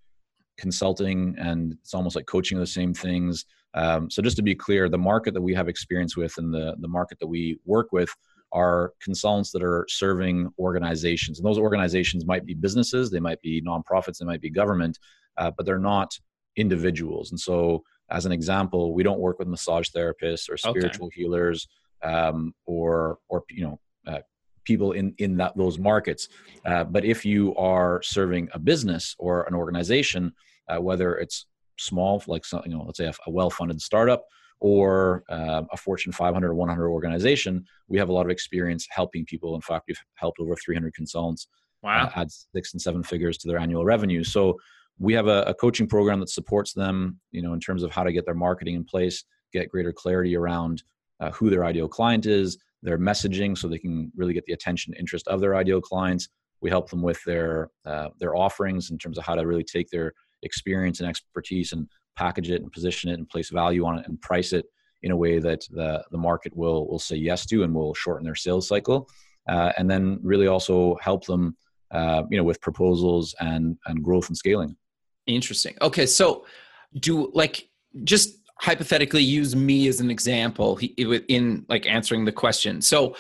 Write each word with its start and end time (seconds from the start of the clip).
consulting 0.59 1.35
and 1.39 1.73
it's 1.73 1.95
almost 1.95 2.17
like 2.17 2.27
coaching 2.27 2.59
the 2.59 2.67
same 2.67 2.93
things. 2.95 3.45
Um, 3.75 4.11
so 4.11 4.21
just 4.23 4.37
to 4.37 4.43
be 4.43 4.55
clear, 4.55 4.89
the 4.89 4.99
market 4.99 5.35
that 5.35 5.41
we 5.41 5.55
have 5.55 5.69
experience 5.69 6.17
with 6.17 6.37
and 6.39 6.53
the, 6.53 6.77
the 6.81 6.89
market 6.89 7.19
that 7.21 7.27
we 7.27 7.59
work 7.65 7.89
with 7.91 8.11
are 8.53 8.93
consultants 9.03 9.51
that 9.53 9.63
are 9.63 9.87
serving 9.89 10.51
organizations. 10.59 11.39
And 11.39 11.47
those 11.47 11.59
organizations 11.59 12.27
might 12.27 12.45
be 12.45 12.55
businesses, 12.55 13.11
they 13.11 13.21
might 13.21 13.41
be 13.41 13.63
nonprofits, 13.63 14.19
they 14.19 14.27
might 14.27 14.43
be 14.43 14.51
government, 14.51 14.99
uh, 15.39 15.51
but 15.57 15.65
they're 15.65 15.79
not 15.79 16.13
individuals. 16.57 17.31
And 17.31 17.41
so, 17.41 17.83
as 18.11 18.27
an 18.27 18.33
example, 18.33 18.93
we 18.93 19.03
don't 19.03 19.21
work 19.21 19.39
with 19.39 19.49
massage 19.49 19.89
therapists 19.89 20.51
or 20.51 20.59
spiritual 20.59 21.07
okay. 21.07 21.23
healers 21.23 21.67
um, 22.03 22.53
or 22.67 23.19
or 23.29 23.45
you 23.49 23.65
know 23.65 23.81
uh, 24.07 24.19
people 24.65 24.93
in 24.93 25.15
in 25.19 25.37
that 25.37 25.57
those 25.57 25.79
markets. 25.79 26.29
Uh, 26.65 26.85
but 26.85 27.05
if 27.05 27.25
you 27.25 27.55
are 27.57 28.01
serving 28.03 28.49
a 28.53 28.59
business 28.59 29.15
or 29.19 29.43
an 29.45 29.55
organization, 29.55 30.33
uh, 30.69 30.81
whether 30.81 31.17
it's 31.17 31.47
small, 31.79 32.23
like 32.27 32.45
some, 32.45 32.63
you 32.65 32.73
know, 32.73 32.83
let's 32.85 32.99
say 32.99 33.07
a, 33.07 33.13
a 33.27 33.31
well-funded 33.31 33.81
startup, 33.81 34.25
or 34.63 35.25
uh, 35.29 35.63
a 35.73 35.77
Fortune 35.77 36.13
500 36.13 36.49
or 36.49 36.55
100 36.55 36.89
organization, 36.89 37.65
we 37.89 37.99
have 37.99 38.09
a 38.09 38.13
lot 38.13 38.25
of 38.25 38.31
experience 38.31 38.87
helping 38.91 39.25
people. 39.25 39.57
In 39.57 39.61
fact, 39.61 39.87
we've 39.89 40.01
helped 40.15 40.39
over 40.39 40.55
300 40.55 40.95
consultants 40.95 41.49
uh, 41.83 41.89
wow. 41.89 42.11
add 42.15 42.31
six 42.31 42.73
and 42.73 42.81
seven 42.81 43.03
figures 43.03 43.37
to 43.39 43.49
their 43.49 43.59
annual 43.59 43.85
revenue. 43.85 44.23
So 44.23 44.57
we 45.01 45.15
have 45.15 45.27
a, 45.27 45.43
a 45.49 45.55
coaching 45.55 45.89
program 45.89 46.21
that 46.21 46.29
supports 46.29 46.73
them, 46.73 47.19
you 47.33 47.43
know, 47.43 47.55
in 47.55 47.61
terms 47.61 47.83
of 47.83 47.91
how 47.91 48.05
to 48.05 48.13
get 48.13 48.25
their 48.25 48.37
marketing 48.37 48.77
in 48.77 48.85
place, 48.85 49.25
get 49.53 49.69
greater 49.69 49.93
clarity 49.93 50.37
around 50.37 50.85
uh, 51.19 51.33
who 51.33 51.51
their 51.51 51.65
ideal 51.65 51.89
client 51.89 52.27
is, 52.27 52.57
their 52.83 52.99
messaging 52.99 53.57
so 53.57 53.69
they 53.69 53.79
can 53.79 54.11
really 54.17 54.35
get 54.35 54.45
the 54.45 54.53
attention 54.53 54.95
interest 54.99 55.29
of 55.29 55.41
their 55.41 55.57
ideal 55.57 55.81
clients. 55.81 56.29
We 56.61 56.71
help 56.71 56.91
them 56.91 57.03
with 57.03 57.23
their 57.25 57.71
uh, 57.85 58.09
their 58.19 58.37
offerings 58.37 58.91
in 58.91 58.99
terms 58.99 59.19
of 59.19 59.25
how 59.25 59.35
to 59.35 59.47
really 59.47 59.65
take 59.65 59.89
their 59.91 60.13
experience 60.43 61.01
and 61.01 61.09
expertise 61.09 61.73
and 61.73 61.89
package 62.17 62.51
it 62.51 62.63
and 62.63 62.71
position 62.71 63.11
it 63.11 63.15
and 63.15 63.29
place 63.29 63.51
value 63.51 63.85
on 63.87 63.99
it 63.99 64.07
and 64.07 64.21
price 64.21 64.53
it 64.53 64.67
in 65.03 65.11
a 65.11 65.17
way 65.17 65.39
that 65.39 65.67
the, 65.71 66.05
the 66.11 66.19
market 66.19 66.57
will 66.57 66.87
will 66.89 66.99
say 66.99 67.17
yes 67.17 67.47
to 67.47 67.63
and 67.63 67.75
will 67.75 67.95
shorten 67.95 68.25
their 68.25 68.35
sales 68.35 68.69
cycle. 68.69 69.09
Uh, 69.49 69.73
and 69.77 69.91
then 69.91 70.21
really 70.23 70.47
also 70.47 70.97
help 71.01 71.25
them 71.27 71.57
uh, 71.91 72.23
you 72.31 72.37
know 72.37 72.45
with 72.45 72.61
proposals 72.61 73.35
and 73.41 73.77
and 73.87 74.03
growth 74.03 74.29
and 74.29 74.37
scaling. 74.37 74.77
Interesting. 75.27 75.77
Okay 75.81 76.07
so 76.07 76.45
do 76.99 77.31
like 77.35 77.69
just 78.05 78.39
hypothetically 78.63 79.25
use 79.25 79.57
me 79.57 79.89
as 79.89 79.99
an 79.99 80.09
example 80.09 80.79
in 80.79 81.67
like 81.69 81.85
answering 81.85 82.25
the 82.25 82.31
question. 82.31 82.81
So 82.81 83.17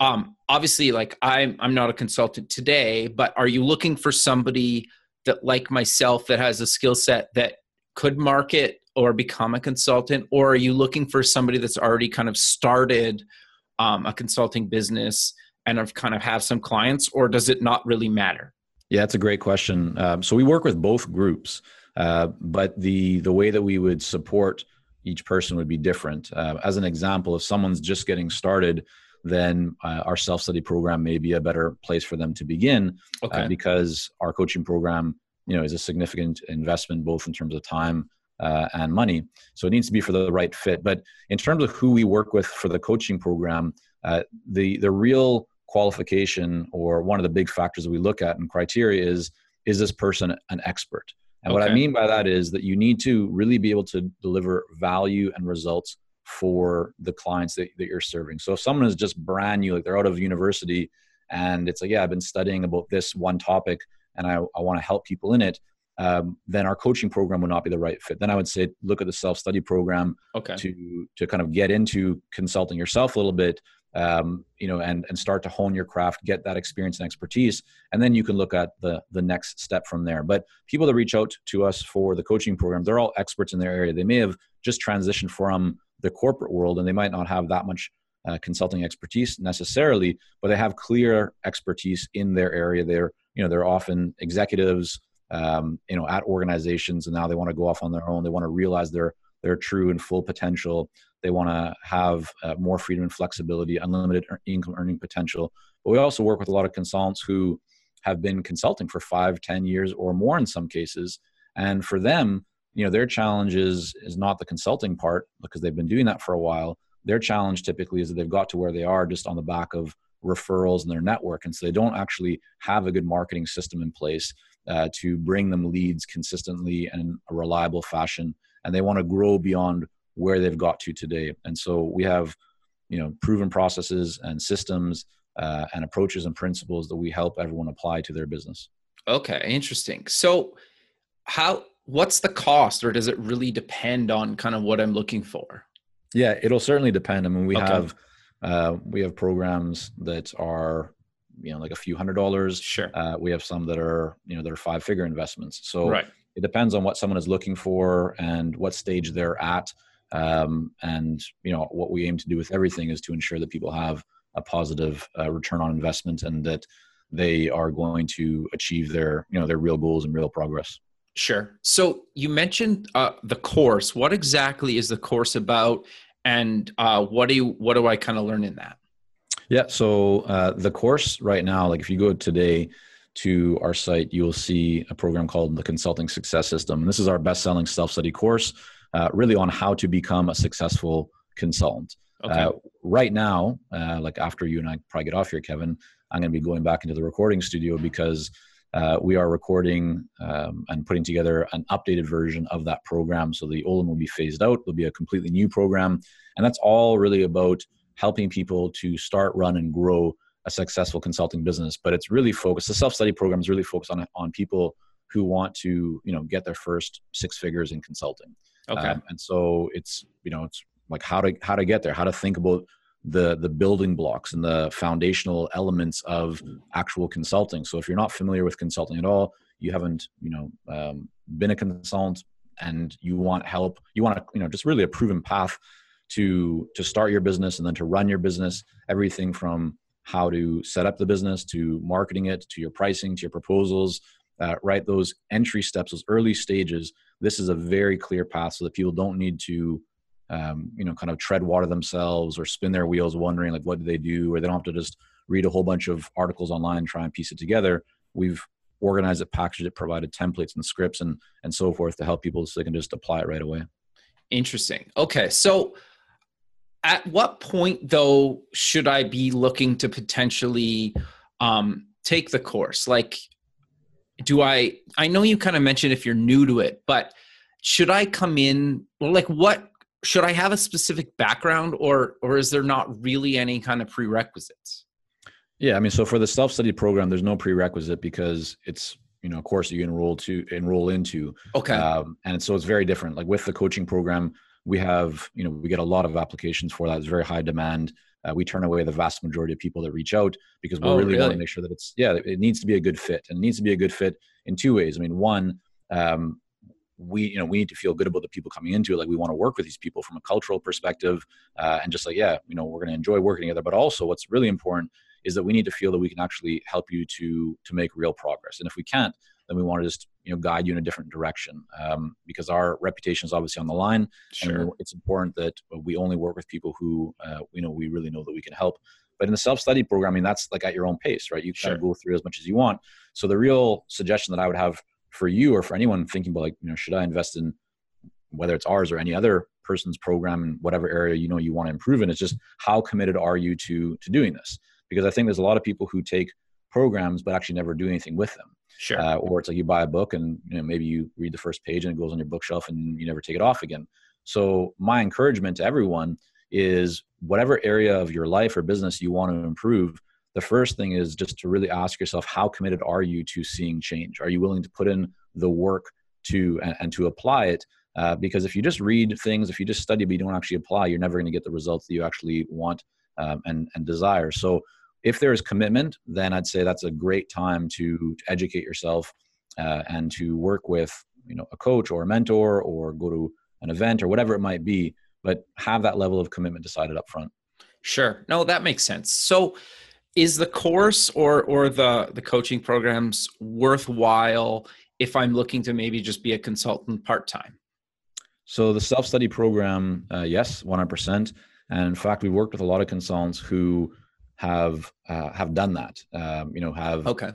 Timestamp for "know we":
295.44-295.68, 307.38-307.58, 327.62-327.88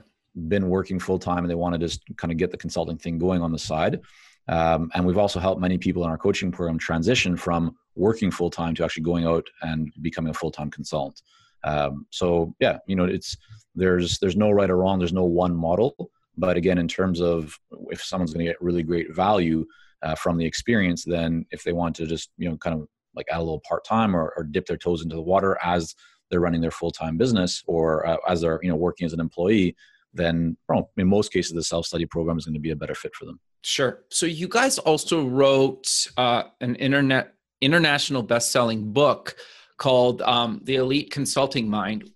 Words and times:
been 0.48 0.68
working 0.68 0.98
full-time 0.98 1.38
and 1.38 1.50
they 1.50 1.54
want 1.54 1.74
to 1.74 1.78
just 1.78 2.00
kind 2.16 2.32
of 2.32 2.38
get 2.38 2.50
the 2.50 2.56
consulting 2.56 2.96
thing 2.96 3.18
going 3.18 3.42
on 3.42 3.52
the 3.52 3.58
side 3.58 4.00
um, 4.48 4.90
and 4.94 5.04
we've 5.04 5.18
also 5.18 5.38
helped 5.38 5.60
many 5.60 5.76
people 5.76 6.04
in 6.04 6.10
our 6.10 6.16
coaching 6.16 6.50
program 6.50 6.78
transition 6.78 7.36
from 7.36 7.76
working 7.96 8.30
full-time 8.30 8.74
to 8.74 8.82
actually 8.82 9.02
going 9.02 9.26
out 9.26 9.46
and 9.60 9.92
becoming 10.00 10.30
a 10.30 10.34
full-time 10.34 10.70
consultant 10.70 11.20
um, 11.64 12.06
so 12.10 12.54
yeah, 12.60 12.78
you 12.86 12.96
know, 12.96 13.04
it's 13.04 13.36
there's 13.74 14.18
there's 14.18 14.36
no 14.36 14.50
right 14.50 14.70
or 14.70 14.76
wrong. 14.76 14.98
There's 14.98 15.12
no 15.12 15.24
one 15.24 15.54
model. 15.54 15.94
But 16.36 16.56
again, 16.56 16.78
in 16.78 16.88
terms 16.88 17.20
of 17.20 17.58
if 17.90 18.02
someone's 18.02 18.32
going 18.32 18.44
to 18.44 18.50
get 18.50 18.62
really 18.62 18.82
great 18.82 19.14
value 19.14 19.66
uh, 20.02 20.14
from 20.14 20.38
the 20.38 20.46
experience, 20.46 21.04
then 21.04 21.46
if 21.50 21.62
they 21.62 21.72
want 21.72 21.94
to 21.96 22.06
just 22.06 22.30
you 22.38 22.48
know 22.48 22.56
kind 22.56 22.80
of 22.80 22.88
like 23.14 23.26
add 23.30 23.38
a 23.38 23.40
little 23.40 23.62
part 23.68 23.84
time 23.84 24.16
or, 24.16 24.32
or, 24.38 24.42
dip 24.42 24.64
their 24.64 24.78
toes 24.78 25.02
into 25.02 25.14
the 25.14 25.20
water 25.20 25.58
as 25.62 25.94
they're 26.32 26.40
running 26.40 26.62
their 26.62 26.72
full 26.72 26.90
time 26.90 27.16
business 27.16 27.62
or 27.66 28.04
uh, 28.06 28.16
as 28.26 28.40
they're 28.40 28.58
you 28.62 28.70
know 28.70 28.76
working 28.76 29.04
as 29.04 29.12
an 29.12 29.20
employee, 29.20 29.76
then 30.12 30.56
well, 30.68 30.90
in 30.96 31.06
most 31.06 31.32
cases 31.32 31.52
the 31.52 31.62
self 31.62 31.86
study 31.86 32.06
program 32.06 32.38
is 32.38 32.46
going 32.46 32.54
to 32.54 32.60
be 32.60 32.70
a 32.70 32.76
better 32.76 32.94
fit 32.94 33.14
for 33.14 33.26
them. 33.26 33.38
Sure. 33.62 34.00
So 34.08 34.26
you 34.26 34.48
guys 34.48 34.78
also 34.78 35.28
wrote 35.28 36.08
uh, 36.16 36.44
an 36.60 36.74
internet 36.76 37.34
international 37.60 38.22
best 38.22 38.50
selling 38.50 38.92
book 38.92 39.36
called 39.76 40.22
um, 40.22 40.60
the 40.64 40.76
Elite 40.76 41.10
Consulting 41.10 41.68
Mind. 41.68 42.10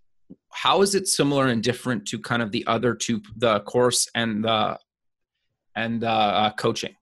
How 0.50 0.80
is 0.82 0.94
it 0.94 1.06
similar 1.06 1.46
and 1.46 1.62
different 1.62 2.06
to 2.08 2.18
kind 2.18 2.42
of 2.42 2.50
the 2.50 2.66
other 2.66 2.94
two, 2.94 3.20
the 3.36 3.60
course 3.60 4.08
and 4.14 4.42
the 4.42 4.78
and 5.76 6.02
uh, 6.02 6.08
uh, 6.08 6.52
coaching? 6.54 6.94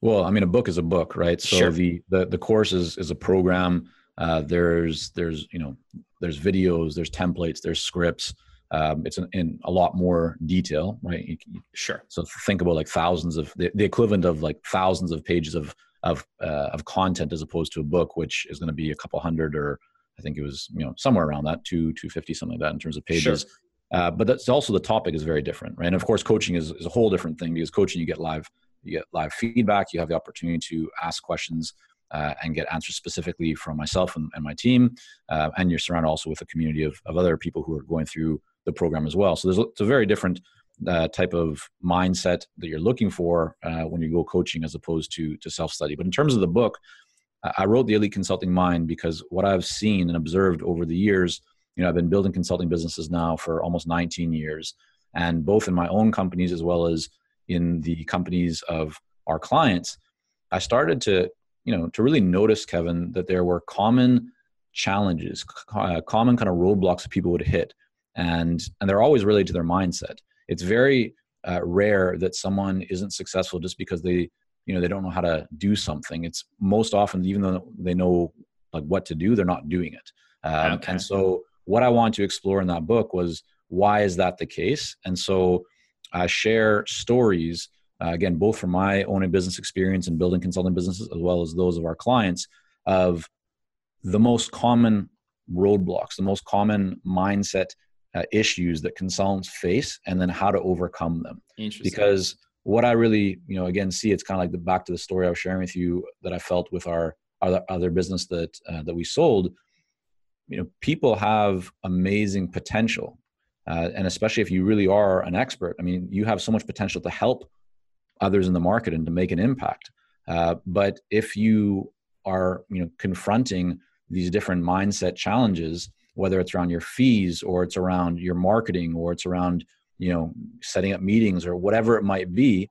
Well, 0.00 0.22
I 0.22 0.30
mean, 0.30 0.44
a 0.44 0.46
book 0.46 0.68
is 0.68 0.78
a 0.78 0.82
book, 0.82 1.16
right? 1.16 1.40
So 1.40 1.56
Sure. 1.56 1.70
the, 1.72 2.00
the 2.08 2.26
the 2.26 2.38
course 2.38 2.72
is 2.72 2.96
is 2.98 3.10
a 3.10 3.16
program. 3.16 3.90
Uh, 4.18 4.42
there's 4.42 5.10
there's 5.10 5.46
you 5.52 5.58
know 5.58 5.76
there's 6.20 6.38
videos, 6.38 6.94
there's 6.94 7.10
templates, 7.10 7.60
there's 7.62 7.80
scripts. 7.80 8.34
Um, 8.70 9.06
it's 9.06 9.16
in, 9.16 9.28
in 9.32 9.58
a 9.64 9.70
lot 9.70 9.96
more 9.96 10.36
detail, 10.44 10.98
right? 11.02 11.24
You, 11.24 11.36
you- 11.46 11.62
Sure. 11.74 12.02
so 12.08 12.24
think 12.44 12.60
about 12.60 12.74
like 12.74 12.88
thousands 12.88 13.36
of 13.36 13.52
the, 13.56 13.70
the 13.74 13.84
equivalent 13.84 14.24
of 14.26 14.42
like 14.42 14.58
thousands 14.66 15.10
of 15.12 15.24
pages 15.24 15.54
of 15.54 15.74
of 16.02 16.26
uh, 16.42 16.70
of 16.74 16.84
content 16.84 17.32
as 17.32 17.40
opposed 17.42 17.72
to 17.72 17.80
a 17.80 17.84
book, 17.84 18.16
which 18.16 18.46
is 18.50 18.58
going 18.58 18.66
to 18.68 18.74
be 18.74 18.90
a 18.90 18.94
couple 18.96 19.18
hundred 19.20 19.54
or 19.56 19.78
I 20.18 20.22
think 20.22 20.36
it 20.36 20.42
was 20.42 20.68
you 20.76 20.84
know 20.84 20.94
somewhere 20.98 21.24
around 21.24 21.44
that 21.44 21.64
two 21.64 21.92
two 21.94 22.10
fifty 22.10 22.34
something 22.34 22.58
like 22.58 22.66
that 22.68 22.72
in 22.74 22.78
terms 22.80 22.96
of 22.96 23.04
pages. 23.06 23.46
Uh, 23.90 24.10
but 24.10 24.26
that's 24.26 24.48
also 24.50 24.72
the 24.74 24.80
topic 24.80 25.14
is 25.14 25.22
very 25.22 25.40
different, 25.40 25.74
right? 25.78 25.86
And 25.86 25.96
of 25.96 26.04
course, 26.04 26.22
coaching 26.22 26.56
is, 26.56 26.72
is 26.72 26.84
a 26.84 26.90
whole 26.90 27.08
different 27.08 27.38
thing 27.38 27.54
because 27.54 27.70
coaching 27.70 28.00
you 28.00 28.06
get 28.06 28.18
live 28.20 28.46
you 28.82 28.92
get 28.92 29.04
live 29.12 29.32
feedback, 29.32 29.92
you 29.92 29.98
have 30.00 30.08
the 30.08 30.14
opportunity 30.14 30.58
to 30.58 30.90
ask 31.02 31.22
questions 31.22 31.72
uh, 32.10 32.34
and 32.42 32.54
get 32.54 32.66
answers 32.72 32.96
specifically 32.96 33.54
from 33.54 33.76
myself 33.76 34.16
and, 34.16 34.30
and 34.34 34.44
my 34.44 34.54
team, 34.54 34.94
uh, 35.28 35.50
and 35.56 35.70
you're 35.70 35.78
surrounded 35.78 36.08
also 36.08 36.30
with 36.30 36.40
a 36.40 36.46
community 36.46 36.82
of, 36.82 37.00
of 37.06 37.16
other 37.16 37.36
people 37.36 37.62
who 37.62 37.76
are 37.76 37.82
going 37.82 38.06
through 38.06 38.40
the 38.64 38.72
program 38.72 39.06
as 39.06 39.16
well. 39.16 39.36
So 39.36 39.48
there's 39.48 39.58
it's 39.58 39.80
a 39.80 39.84
very 39.84 40.06
different 40.06 40.40
uh, 40.86 41.08
type 41.08 41.34
of 41.34 41.68
mindset 41.84 42.46
that 42.58 42.68
you're 42.68 42.78
looking 42.78 43.10
for 43.10 43.56
uh, 43.62 43.82
when 43.82 44.00
you 44.00 44.10
go 44.12 44.24
coaching 44.24 44.64
as 44.64 44.74
opposed 44.74 45.12
to 45.16 45.36
to 45.38 45.50
self 45.50 45.72
study. 45.72 45.96
But 45.96 46.06
in 46.06 46.12
terms 46.12 46.34
of 46.34 46.40
the 46.40 46.46
book, 46.46 46.78
I 47.56 47.64
wrote 47.64 47.86
the 47.86 47.94
Elite 47.94 48.12
Consulting 48.12 48.52
Mind 48.52 48.86
because 48.86 49.22
what 49.30 49.44
I've 49.44 49.64
seen 49.64 50.08
and 50.08 50.16
observed 50.16 50.62
over 50.62 50.84
the 50.84 50.96
years, 50.96 51.40
you 51.76 51.82
know, 51.82 51.88
I've 51.88 51.94
been 51.94 52.08
building 52.08 52.32
consulting 52.32 52.68
businesses 52.68 53.10
now 53.10 53.36
for 53.36 53.62
almost 53.62 53.86
19 53.86 54.32
years, 54.32 54.74
and 55.14 55.44
both 55.44 55.68
in 55.68 55.74
my 55.74 55.88
own 55.88 56.10
companies 56.10 56.52
as 56.52 56.62
well 56.62 56.86
as 56.86 57.08
in 57.48 57.80
the 57.80 58.04
companies 58.04 58.62
of 58.68 59.00
our 59.26 59.38
clients, 59.38 59.98
I 60.50 60.58
started 60.58 61.00
to 61.02 61.30
you 61.68 61.76
know 61.76 61.88
to 61.88 62.02
really 62.02 62.20
notice 62.38 62.64
Kevin 62.64 63.12
that 63.12 63.26
there 63.26 63.44
were 63.44 63.60
common 63.60 64.32
challenges, 64.72 65.44
uh, 65.74 66.00
common 66.00 66.36
kind 66.36 66.48
of 66.48 66.56
roadblocks 66.56 67.02
that 67.02 67.10
people 67.10 67.30
would 67.32 67.42
hit, 67.56 67.74
and 68.16 68.58
and 68.80 68.88
they're 68.88 69.02
always 69.02 69.24
related 69.24 69.48
to 69.48 69.52
their 69.52 69.70
mindset. 69.76 70.16
It's 70.48 70.62
very 70.62 71.14
uh, 71.46 71.60
rare 71.62 72.16
that 72.18 72.34
someone 72.34 72.82
isn't 72.94 73.12
successful 73.12 73.58
just 73.60 73.76
because 73.76 74.00
they 74.02 74.30
you 74.66 74.72
know 74.74 74.80
they 74.80 74.88
don't 74.88 75.02
know 75.02 75.16
how 75.18 75.26
to 75.32 75.46
do 75.58 75.76
something. 75.76 76.24
It's 76.24 76.44
most 76.58 76.94
often 76.94 77.24
even 77.24 77.42
though 77.42 77.68
they 77.78 77.94
know 77.94 78.32
like 78.72 78.84
what 78.84 79.04
to 79.06 79.14
do, 79.14 79.34
they're 79.34 79.54
not 79.56 79.68
doing 79.68 79.92
it. 79.92 80.12
Um, 80.44 80.72
Okay. 80.72 80.92
And 80.92 81.02
so 81.02 81.42
what 81.64 81.82
I 81.82 81.88
wanted 81.88 82.14
to 82.14 82.24
explore 82.24 82.60
in 82.62 82.68
that 82.68 82.86
book 82.86 83.12
was 83.12 83.42
why 83.68 84.02
is 84.02 84.16
that 84.16 84.38
the 84.38 84.46
case? 84.46 84.96
And 85.04 85.18
so 85.18 85.64
I 86.12 86.26
share 86.26 86.84
stories 86.86 87.68
uh, 88.02 88.10
again 88.10 88.36
both 88.36 88.58
from 88.58 88.70
my 88.70 89.02
own 89.04 89.22
and 89.22 89.32
business 89.32 89.58
experience 89.58 90.08
in 90.08 90.16
building 90.16 90.40
consulting 90.40 90.74
businesses 90.74 91.08
as 91.14 91.18
well 91.18 91.42
as 91.42 91.54
those 91.54 91.76
of 91.76 91.84
our 91.84 91.96
clients 91.96 92.46
of 92.86 93.24
the 94.04 94.18
most 94.18 94.50
common 94.50 95.08
roadblocks, 95.52 96.16
the 96.16 96.22
most 96.22 96.44
common 96.44 97.00
mindset 97.06 97.66
uh, 98.14 98.22
issues 98.32 98.80
that 98.82 98.96
consultants 98.96 99.48
face, 99.48 100.00
and 100.06 100.20
then 100.20 100.28
how 100.28 100.50
to 100.50 100.60
overcome 100.60 101.22
them. 101.22 101.42
Interesting. 101.58 101.90
Because 101.90 102.36
what 102.62 102.84
I 102.84 102.92
really, 102.92 103.38
you 103.46 103.56
know, 103.56 103.66
again, 103.66 103.90
see 103.90 104.12
it's 104.12 104.22
kind 104.22 104.38
of 104.38 104.42
like 104.42 104.52
the 104.52 104.58
back 104.58 104.84
to 104.86 104.92
the 104.92 104.98
story 104.98 105.26
I 105.26 105.30
was 105.30 105.38
sharing 105.38 105.60
with 105.60 105.76
you 105.76 106.04
that 106.22 106.32
I 106.32 106.38
felt 106.38 106.70
with 106.72 106.86
our 106.86 107.16
other, 107.42 107.62
other 107.68 107.90
business 107.90 108.26
that 108.26 108.58
uh, 108.68 108.82
that 108.82 108.94
we 108.94 109.04
sold. 109.04 109.52
You 110.48 110.58
know, 110.58 110.66
people 110.80 111.14
have 111.14 111.70
amazing 111.84 112.48
potential, 112.48 113.18
uh, 113.66 113.90
and 113.94 114.06
especially 114.06 114.42
if 114.42 114.50
you 114.50 114.64
really 114.64 114.86
are 114.86 115.22
an 115.22 115.34
expert. 115.34 115.76
I 115.78 115.82
mean, 115.82 116.08
you 116.10 116.24
have 116.24 116.40
so 116.40 116.52
much 116.52 116.66
potential 116.66 117.00
to 117.02 117.10
help 117.10 117.48
others 118.20 118.46
in 118.46 118.54
the 118.54 118.60
market 118.60 118.94
and 118.94 119.06
to 119.06 119.12
make 119.12 119.32
an 119.32 119.38
impact. 119.38 119.90
Uh, 120.26 120.56
but 120.66 121.00
if 121.10 121.36
you 121.36 121.92
are, 122.24 122.64
you 122.68 122.82
know, 122.82 122.90
confronting 122.98 123.78
these 124.10 124.30
different 124.30 124.62
mindset 124.62 125.16
challenges, 125.16 125.90
whether 126.14 126.40
it's 126.40 126.54
around 126.54 126.70
your 126.70 126.80
fees 126.80 127.42
or 127.42 127.62
it's 127.62 127.76
around 127.76 128.18
your 128.18 128.34
marketing 128.34 128.94
or 128.94 129.12
it's 129.12 129.24
around, 129.24 129.64
you 129.98 130.12
know, 130.12 130.32
setting 130.62 130.92
up 130.92 131.00
meetings 131.00 131.46
or 131.46 131.56
whatever 131.56 131.96
it 131.96 132.02
might 132.02 132.34
be, 132.34 132.70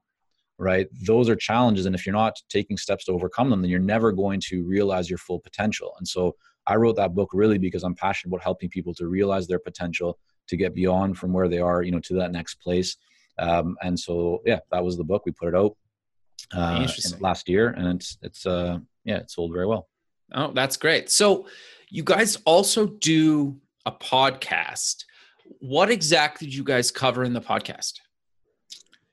right? 0.58 0.88
Those 1.06 1.30
are 1.30 1.36
challenges. 1.36 1.86
And 1.86 1.96
if 1.96 2.06
you're 2.06 2.14
not 2.14 2.36
taking 2.50 2.78
steps 2.78 3.06
to 3.06 3.12
overcome 3.12 3.50
them, 3.50 3.62
then 3.62 3.70
you're 3.70 3.80
never 3.80 4.12
going 4.12 4.42
to 4.48 4.64
realize 4.64 5.10
your 5.10 5.20
full 5.20 5.40
potential. 5.40 5.96
And 5.98 6.08
so 6.08 6.36
I 6.66 6.76
wrote 6.76 6.98
that 6.98 7.16
book 7.16 7.30
really 7.34 7.58
because 7.58 7.84
I'm 7.84 7.96
passionate 7.96 8.34
about 8.34 8.44
helping 8.44 8.70
people 8.70 8.94
to 8.96 9.08
realize 9.08 9.48
their 9.48 9.60
potential, 9.60 10.20
to 10.48 10.58
get 10.58 10.76
beyond 10.76 11.18
from 11.18 11.32
where 11.32 11.48
they 11.48 11.60
are, 11.60 11.82
you 11.84 11.92
know, 11.92 12.00
to 12.02 12.16
that 12.16 12.32
next 12.32 12.56
place. 12.56 12.98
Um, 13.40 13.78
and 13.82 14.00
so, 14.00 14.42
yeah, 14.46 14.60
that 14.72 14.84
was 14.84 14.98
the 14.98 15.04
book. 15.04 15.24
We 15.26 15.32
put 15.32 15.50
it 15.50 15.56
out 15.56 15.78
uh, 16.54 16.88
last 17.20 17.50
year, 17.50 17.70
and 17.70 17.88
it's 17.88 18.18
it's 18.22 18.46
uh, 18.46 18.80
yeah, 19.04 19.18
it 19.18 19.32
sold 19.32 19.54
very 19.54 19.66
well. 19.66 19.88
Oh, 20.34 20.52
that's 20.54 20.78
great. 20.78 21.10
So, 21.10 21.48
you 21.90 22.04
guys 22.04 22.38
also 22.46 22.88
do 22.88 23.58
a 23.86 23.92
podcast. 23.92 25.06
What 25.60 25.90
exactly 25.90 26.48
did 26.48 26.56
you 26.56 26.64
guys 26.64 26.92
cover 26.92 27.24
in 27.24 27.34
the 27.34 27.42
podcast? 27.42 27.94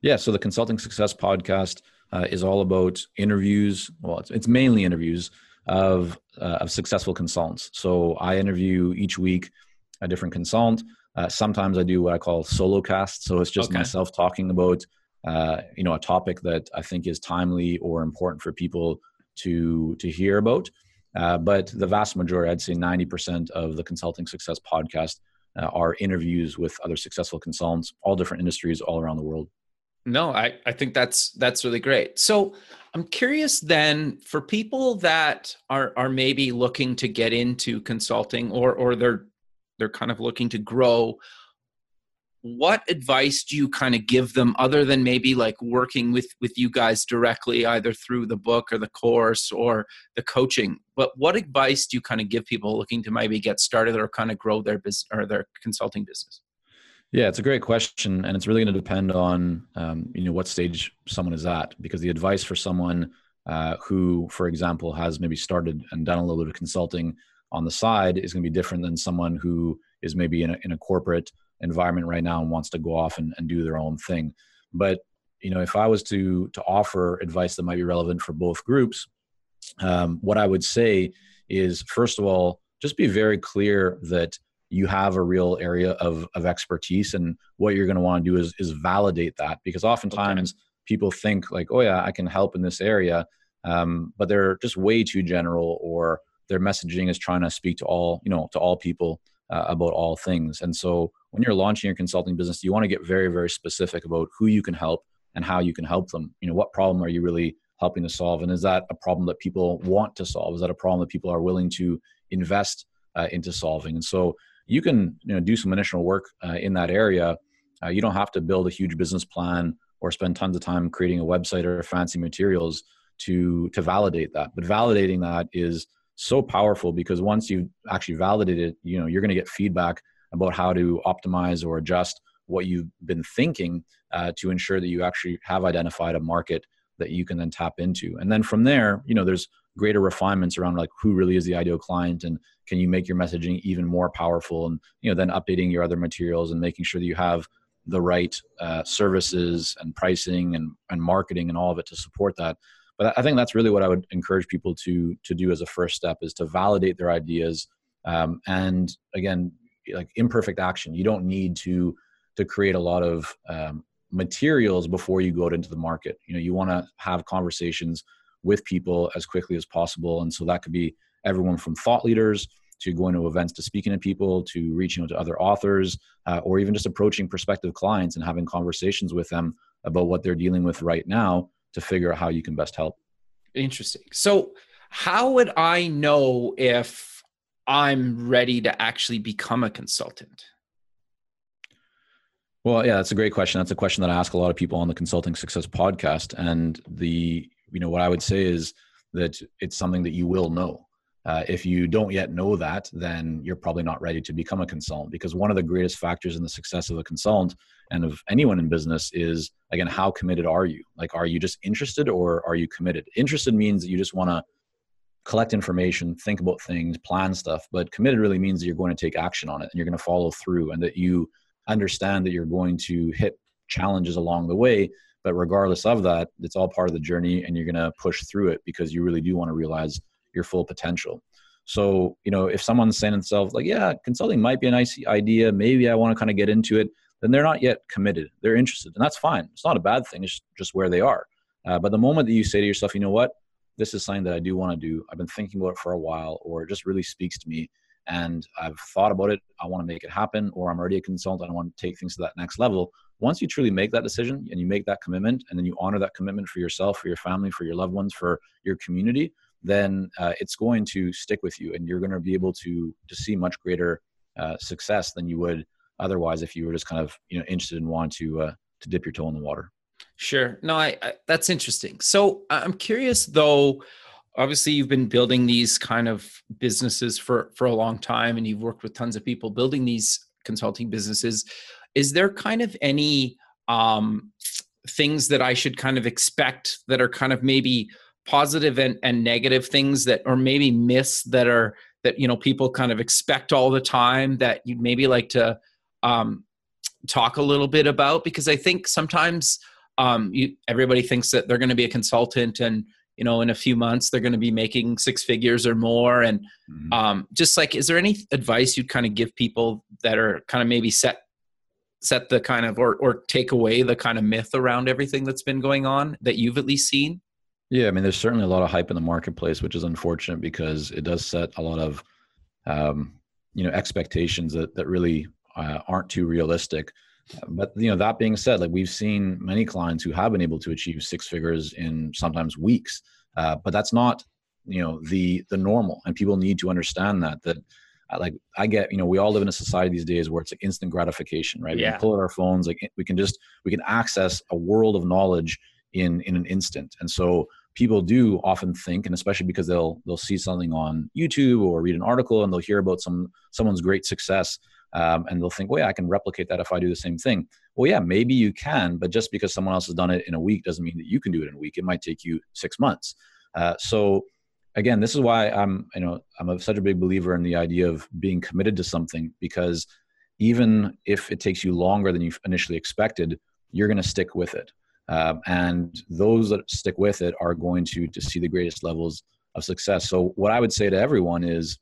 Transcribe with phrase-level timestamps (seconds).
[0.02, 1.82] Yeah, so the Consulting Success Podcast
[2.12, 3.90] uh, is all about interviews.
[4.02, 5.30] Well, it's, it's mainly interviews
[5.66, 7.70] of uh, of successful consultants.
[7.72, 9.50] So I interview each week
[10.00, 10.82] a different consultant.
[11.16, 13.24] Uh, sometimes I do what I call solo cast.
[13.24, 13.78] So it's just Okay.
[13.78, 14.84] myself talking about
[15.26, 19.00] uh, you know a topic that I think is timely or important for people
[19.36, 20.70] to to hear about.
[21.16, 25.20] Uh, but the vast majority, I'd say ninety percent of the Consulting Success Podcast
[25.56, 29.48] uh, are interviews with other successful consultants, all different industries, all around the world.
[30.06, 32.18] No, I, I think that's that's really great.
[32.18, 32.54] So
[32.92, 38.74] I'm curious then for people that are are maybe looking to get into consulting or
[38.74, 39.26] or they're
[39.78, 41.16] they're kind of looking to grow,
[42.44, 46.52] what advice do you kind of give them other than maybe like working with with
[46.58, 50.76] you guys directly either through the book or the course or the coaching?
[50.94, 54.08] But what advice do you kind of give people looking to maybe get started or
[54.08, 56.42] kind of grow their business or their consulting business?
[57.12, 60.32] Yeah, it's a great question, and it's really going to depend on um, you know
[60.32, 61.74] what stage someone is at.
[61.80, 63.12] Because the advice for someone
[63.46, 67.16] uh, who, for example, has maybe started and done a little bit of consulting
[67.54, 70.56] on the side is going to be different than someone who is maybe in a,
[70.64, 73.78] in a corporate environment right now and wants to go off and, and do their
[73.78, 74.34] own thing.
[74.72, 74.98] But
[75.40, 78.64] you know, if I was to to offer advice that might be relevant for both
[78.64, 79.06] groups,
[79.80, 81.12] um, what I would say
[81.48, 84.38] is first of all, just be very clear that
[84.70, 88.30] you have a real area of, of expertise and what you're going to want to
[88.30, 90.54] do is, is validate that because oftentimes
[90.86, 93.26] people think like oh yeah i can help in this area
[93.64, 97.84] um, but they're just way too general or their messaging is trying to speak to
[97.84, 99.20] all you know to all people
[99.50, 100.62] uh, about all things.
[100.62, 104.04] And so when you're launching your consulting business you want to get very very specific
[104.04, 106.34] about who you can help and how you can help them.
[106.40, 108.42] You know what problem are you really helping to solve?
[108.42, 110.54] And is that a problem that people want to solve?
[110.54, 112.86] Is that a problem that people are willing to invest
[113.16, 113.96] uh, into solving?
[113.96, 114.36] And so
[114.66, 117.36] you can you know do some initial work uh, in that area.
[117.82, 120.90] Uh, you don't have to build a huge business plan or spend tons of time
[120.90, 122.84] creating a website or fancy materials
[123.18, 124.50] to to validate that.
[124.54, 125.86] But validating that is
[126.16, 130.02] so powerful because once you've actually validated it you know you're going to get feedback
[130.32, 135.02] about how to optimize or adjust what you've been thinking uh, to ensure that you
[135.02, 136.66] actually have identified a market
[136.98, 138.16] that you can then tap into.
[138.20, 141.54] And then from there you know there's greater refinements around like who really is the
[141.54, 142.38] ideal client and
[142.68, 145.96] can you make your messaging even more powerful and you know then updating your other
[145.96, 147.46] materials and making sure that you have
[147.86, 152.34] the right uh, services and pricing and, and marketing and all of it to support
[152.36, 152.56] that
[152.98, 155.66] but i think that's really what i would encourage people to to do as a
[155.66, 157.68] first step is to validate their ideas
[158.04, 159.52] um, and again
[159.92, 160.94] like imperfect action.
[160.94, 161.94] You don't need to
[162.36, 166.18] to create a lot of um, materials before you go out into the market.
[166.26, 168.04] You know you want to have conversations
[168.42, 172.46] with people as quickly as possible and so that could be everyone from thought leaders
[172.80, 176.40] to going to events to speaking to people to reaching out to other authors uh,
[176.44, 180.62] or even just approaching prospective clients and having conversations with them about what they're dealing
[180.62, 182.96] with right now to figure out how you can best help.
[183.54, 184.02] Interesting.
[184.12, 184.52] So
[184.96, 187.24] how would i know if
[187.66, 190.44] i'm ready to actually become a consultant?
[192.62, 193.58] Well yeah that's a great question.
[193.58, 196.34] That's a question that i ask a lot of people on the consulting success podcast.
[196.38, 198.72] And the you know what i would say is
[199.14, 200.86] that it's something that you will know
[201.26, 204.66] uh, if you don't yet know that, then you're probably not ready to become a
[204.66, 207.58] consultant because one of the greatest factors in the success of a consultant
[207.90, 210.82] and of anyone in business is, again, how committed are you?
[210.98, 213.08] Like, are you just interested or are you committed?
[213.16, 214.42] Interested means that you just want to
[215.24, 219.06] collect information, think about things, plan stuff, but committed really means that you're going to
[219.06, 221.28] take action on it and you're going to follow through and that you
[221.68, 224.90] understand that you're going to hit challenges along the way.
[225.22, 228.22] But regardless of that, it's all part of the journey and you're going to push
[228.26, 229.98] through it because you really do want to realize
[230.34, 231.22] your full potential.
[231.64, 234.98] So, you know, if someone's saying to themselves, like, yeah, consulting might be a nice
[235.06, 236.88] idea, maybe I want to kind of get into it,
[237.22, 238.28] then they're not yet committed.
[238.42, 238.92] They're interested.
[238.94, 239.48] And that's fine.
[239.52, 240.24] It's not a bad thing.
[240.24, 241.26] It's just where they are.
[241.66, 243.30] Uh, but the moment that you say to yourself, you know what,
[243.78, 245.92] this is something that I do want to do, I've been thinking about it for
[245.92, 247.70] a while, or it just really speaks to me,
[248.06, 251.00] and I've thought about it, I want to make it happen, or I'm already a
[251.00, 252.92] consultant, I want to take things to that next level.
[253.20, 255.98] Once you truly make that decision and you make that commitment, and then you honor
[255.98, 259.32] that commitment for yourself, for your family, for your loved ones, for your community,
[259.64, 262.94] then uh, it's going to stick with you and you're going to be able to
[263.08, 264.00] to see much greater
[264.38, 265.64] uh, success than you would
[265.98, 268.88] otherwise if you were just kind of you know interested and want to uh, to
[268.88, 269.72] dip your toe in the water.
[270.16, 270.58] Sure.
[270.62, 271.98] No I, I that's interesting.
[272.00, 273.82] So i'm curious though
[274.36, 278.62] obviously you've been building these kind of businesses for for a long time and you've
[278.62, 281.44] worked with tons of people building these consulting businesses.
[281.94, 283.36] Is there kind of any
[283.68, 284.30] um
[284.90, 287.88] things that i should kind of expect that are kind of maybe
[288.26, 292.70] positive and, and negative things that or maybe myths that are that you know people
[292.70, 295.58] kind of expect all the time that you'd maybe like to
[296.02, 296.44] um,
[297.08, 299.58] talk a little bit about because i think sometimes
[299.96, 302.84] um, you, everybody thinks that they're going to be a consultant and
[303.16, 306.22] you know in a few months they're going to be making six figures or more
[306.22, 306.92] and mm-hmm.
[306.92, 310.62] um, just like is there any advice you'd kind of give people that are kind
[310.62, 311.18] of maybe set
[312.00, 315.42] set the kind of or or take away the kind of myth around everything that's
[315.42, 317.20] been going on that you've at least seen
[317.70, 320.40] yeah, I mean, there's certainly a lot of hype in the marketplace, which is unfortunate
[320.40, 322.02] because it does set a lot of,
[322.66, 323.14] um,
[323.54, 326.92] you know, expectations that that really uh, aren't too realistic.
[327.48, 330.58] But you know, that being said, like we've seen many clients who have been able
[330.58, 333.02] to achieve six figures in sometimes weeks,
[333.36, 334.22] uh, but that's not,
[334.66, 337.56] you know, the the normal, and people need to understand that that
[338.10, 340.42] uh, like I get, you know, we all live in a society these days where
[340.42, 341.78] it's like instant gratification, right?
[341.78, 341.92] Yeah.
[341.92, 345.06] We pull out our phones, like we can just we can access a world of
[345.06, 345.58] knowledge
[345.94, 346.94] in in an instant.
[347.00, 351.60] And so people do often think and especially because they'll they'll see something on youtube
[351.60, 354.58] or read an article and they'll hear about some someone's great success
[354.92, 357.18] um, and they'll think well yeah i can replicate that if i do the same
[357.18, 357.46] thing.
[357.76, 360.40] Well yeah maybe you can but just because someone else has done it in a
[360.40, 361.76] week doesn't mean that you can do it in a week.
[361.76, 363.16] It might take you six months.
[363.54, 364.24] Uh, so
[364.76, 367.54] again this is why i'm you know i'm a, such a big believer in the
[367.54, 369.86] idea of being committed to something because
[370.38, 373.38] even if it takes you longer than you initially expected
[373.70, 374.72] you're going to stick with it
[375.08, 379.22] um, and those that stick with it are going to to see the greatest levels
[379.54, 380.08] of success.
[380.08, 381.78] So what i would say to everyone is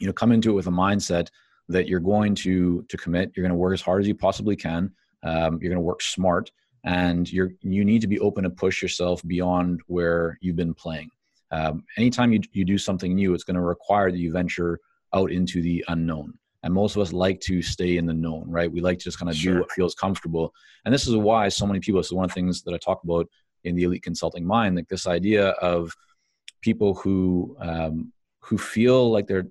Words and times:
you 0.00 0.06
know 0.06 0.12
come 0.12 0.32
into 0.32 0.50
it 0.50 0.54
with 0.54 0.66
a 0.66 0.70
mindset 0.70 1.28
that 1.68 1.88
you're 1.88 2.00
going 2.00 2.34
to 2.36 2.84
to 2.88 2.96
commit. 2.96 3.32
You're 3.34 3.42
going 3.42 3.50
to 3.50 3.56
work 3.56 3.74
as 3.74 3.80
hard 3.80 4.02
as 4.02 4.08
you 4.08 4.14
possibly 4.14 4.56
can. 4.56 4.92
Um, 5.22 5.58
you're 5.60 5.70
going 5.70 5.76
to 5.76 5.80
work 5.80 6.02
smart 6.02 6.50
and 6.84 7.30
you're 7.32 7.50
you 7.62 7.84
need 7.84 8.00
to 8.00 8.08
be 8.08 8.20
open 8.20 8.44
to 8.44 8.50
push 8.50 8.82
yourself 8.82 9.22
beyond 9.26 9.80
where 9.86 10.38
you've 10.40 10.56
been 10.56 10.74
playing. 10.74 11.10
Um, 11.50 11.84
anytime 11.98 12.32
you, 12.32 12.40
you 12.52 12.64
do 12.64 12.78
something 12.78 13.14
new 13.14 13.34
it's 13.34 13.44
going 13.44 13.56
to 13.56 13.62
require 13.62 14.10
that 14.10 14.18
you 14.18 14.32
venture 14.32 14.80
out 15.14 15.30
into 15.30 15.60
the 15.60 15.84
unknown 15.88 16.32
and 16.62 16.72
most 16.72 16.96
of 16.96 17.02
us 17.02 17.12
like 17.12 17.40
to 17.40 17.62
stay 17.62 17.96
in 17.96 18.06
the 18.06 18.14
known 18.14 18.44
right 18.48 18.70
we 18.70 18.80
like 18.80 18.98
to 18.98 19.04
just 19.04 19.18
kind 19.18 19.30
of 19.30 19.36
sure. 19.36 19.54
do 19.54 19.60
what 19.60 19.72
feels 19.72 19.94
comfortable 19.94 20.52
and 20.84 20.94
this 20.94 21.06
is 21.06 21.16
why 21.16 21.48
so 21.48 21.66
many 21.66 21.80
people 21.80 22.00
is 22.00 22.12
one 22.12 22.24
of 22.24 22.30
the 22.30 22.34
things 22.34 22.62
that 22.62 22.74
i 22.74 22.78
talk 22.78 23.02
about 23.04 23.26
in 23.64 23.76
the 23.76 23.84
elite 23.84 24.02
consulting 24.02 24.44
mind 24.44 24.76
like 24.76 24.88
this 24.88 25.06
idea 25.06 25.50
of 25.50 25.94
people 26.60 26.94
who 26.94 27.56
um, 27.60 28.12
who 28.40 28.58
feel 28.58 29.10
like 29.10 29.26
they're 29.26 29.48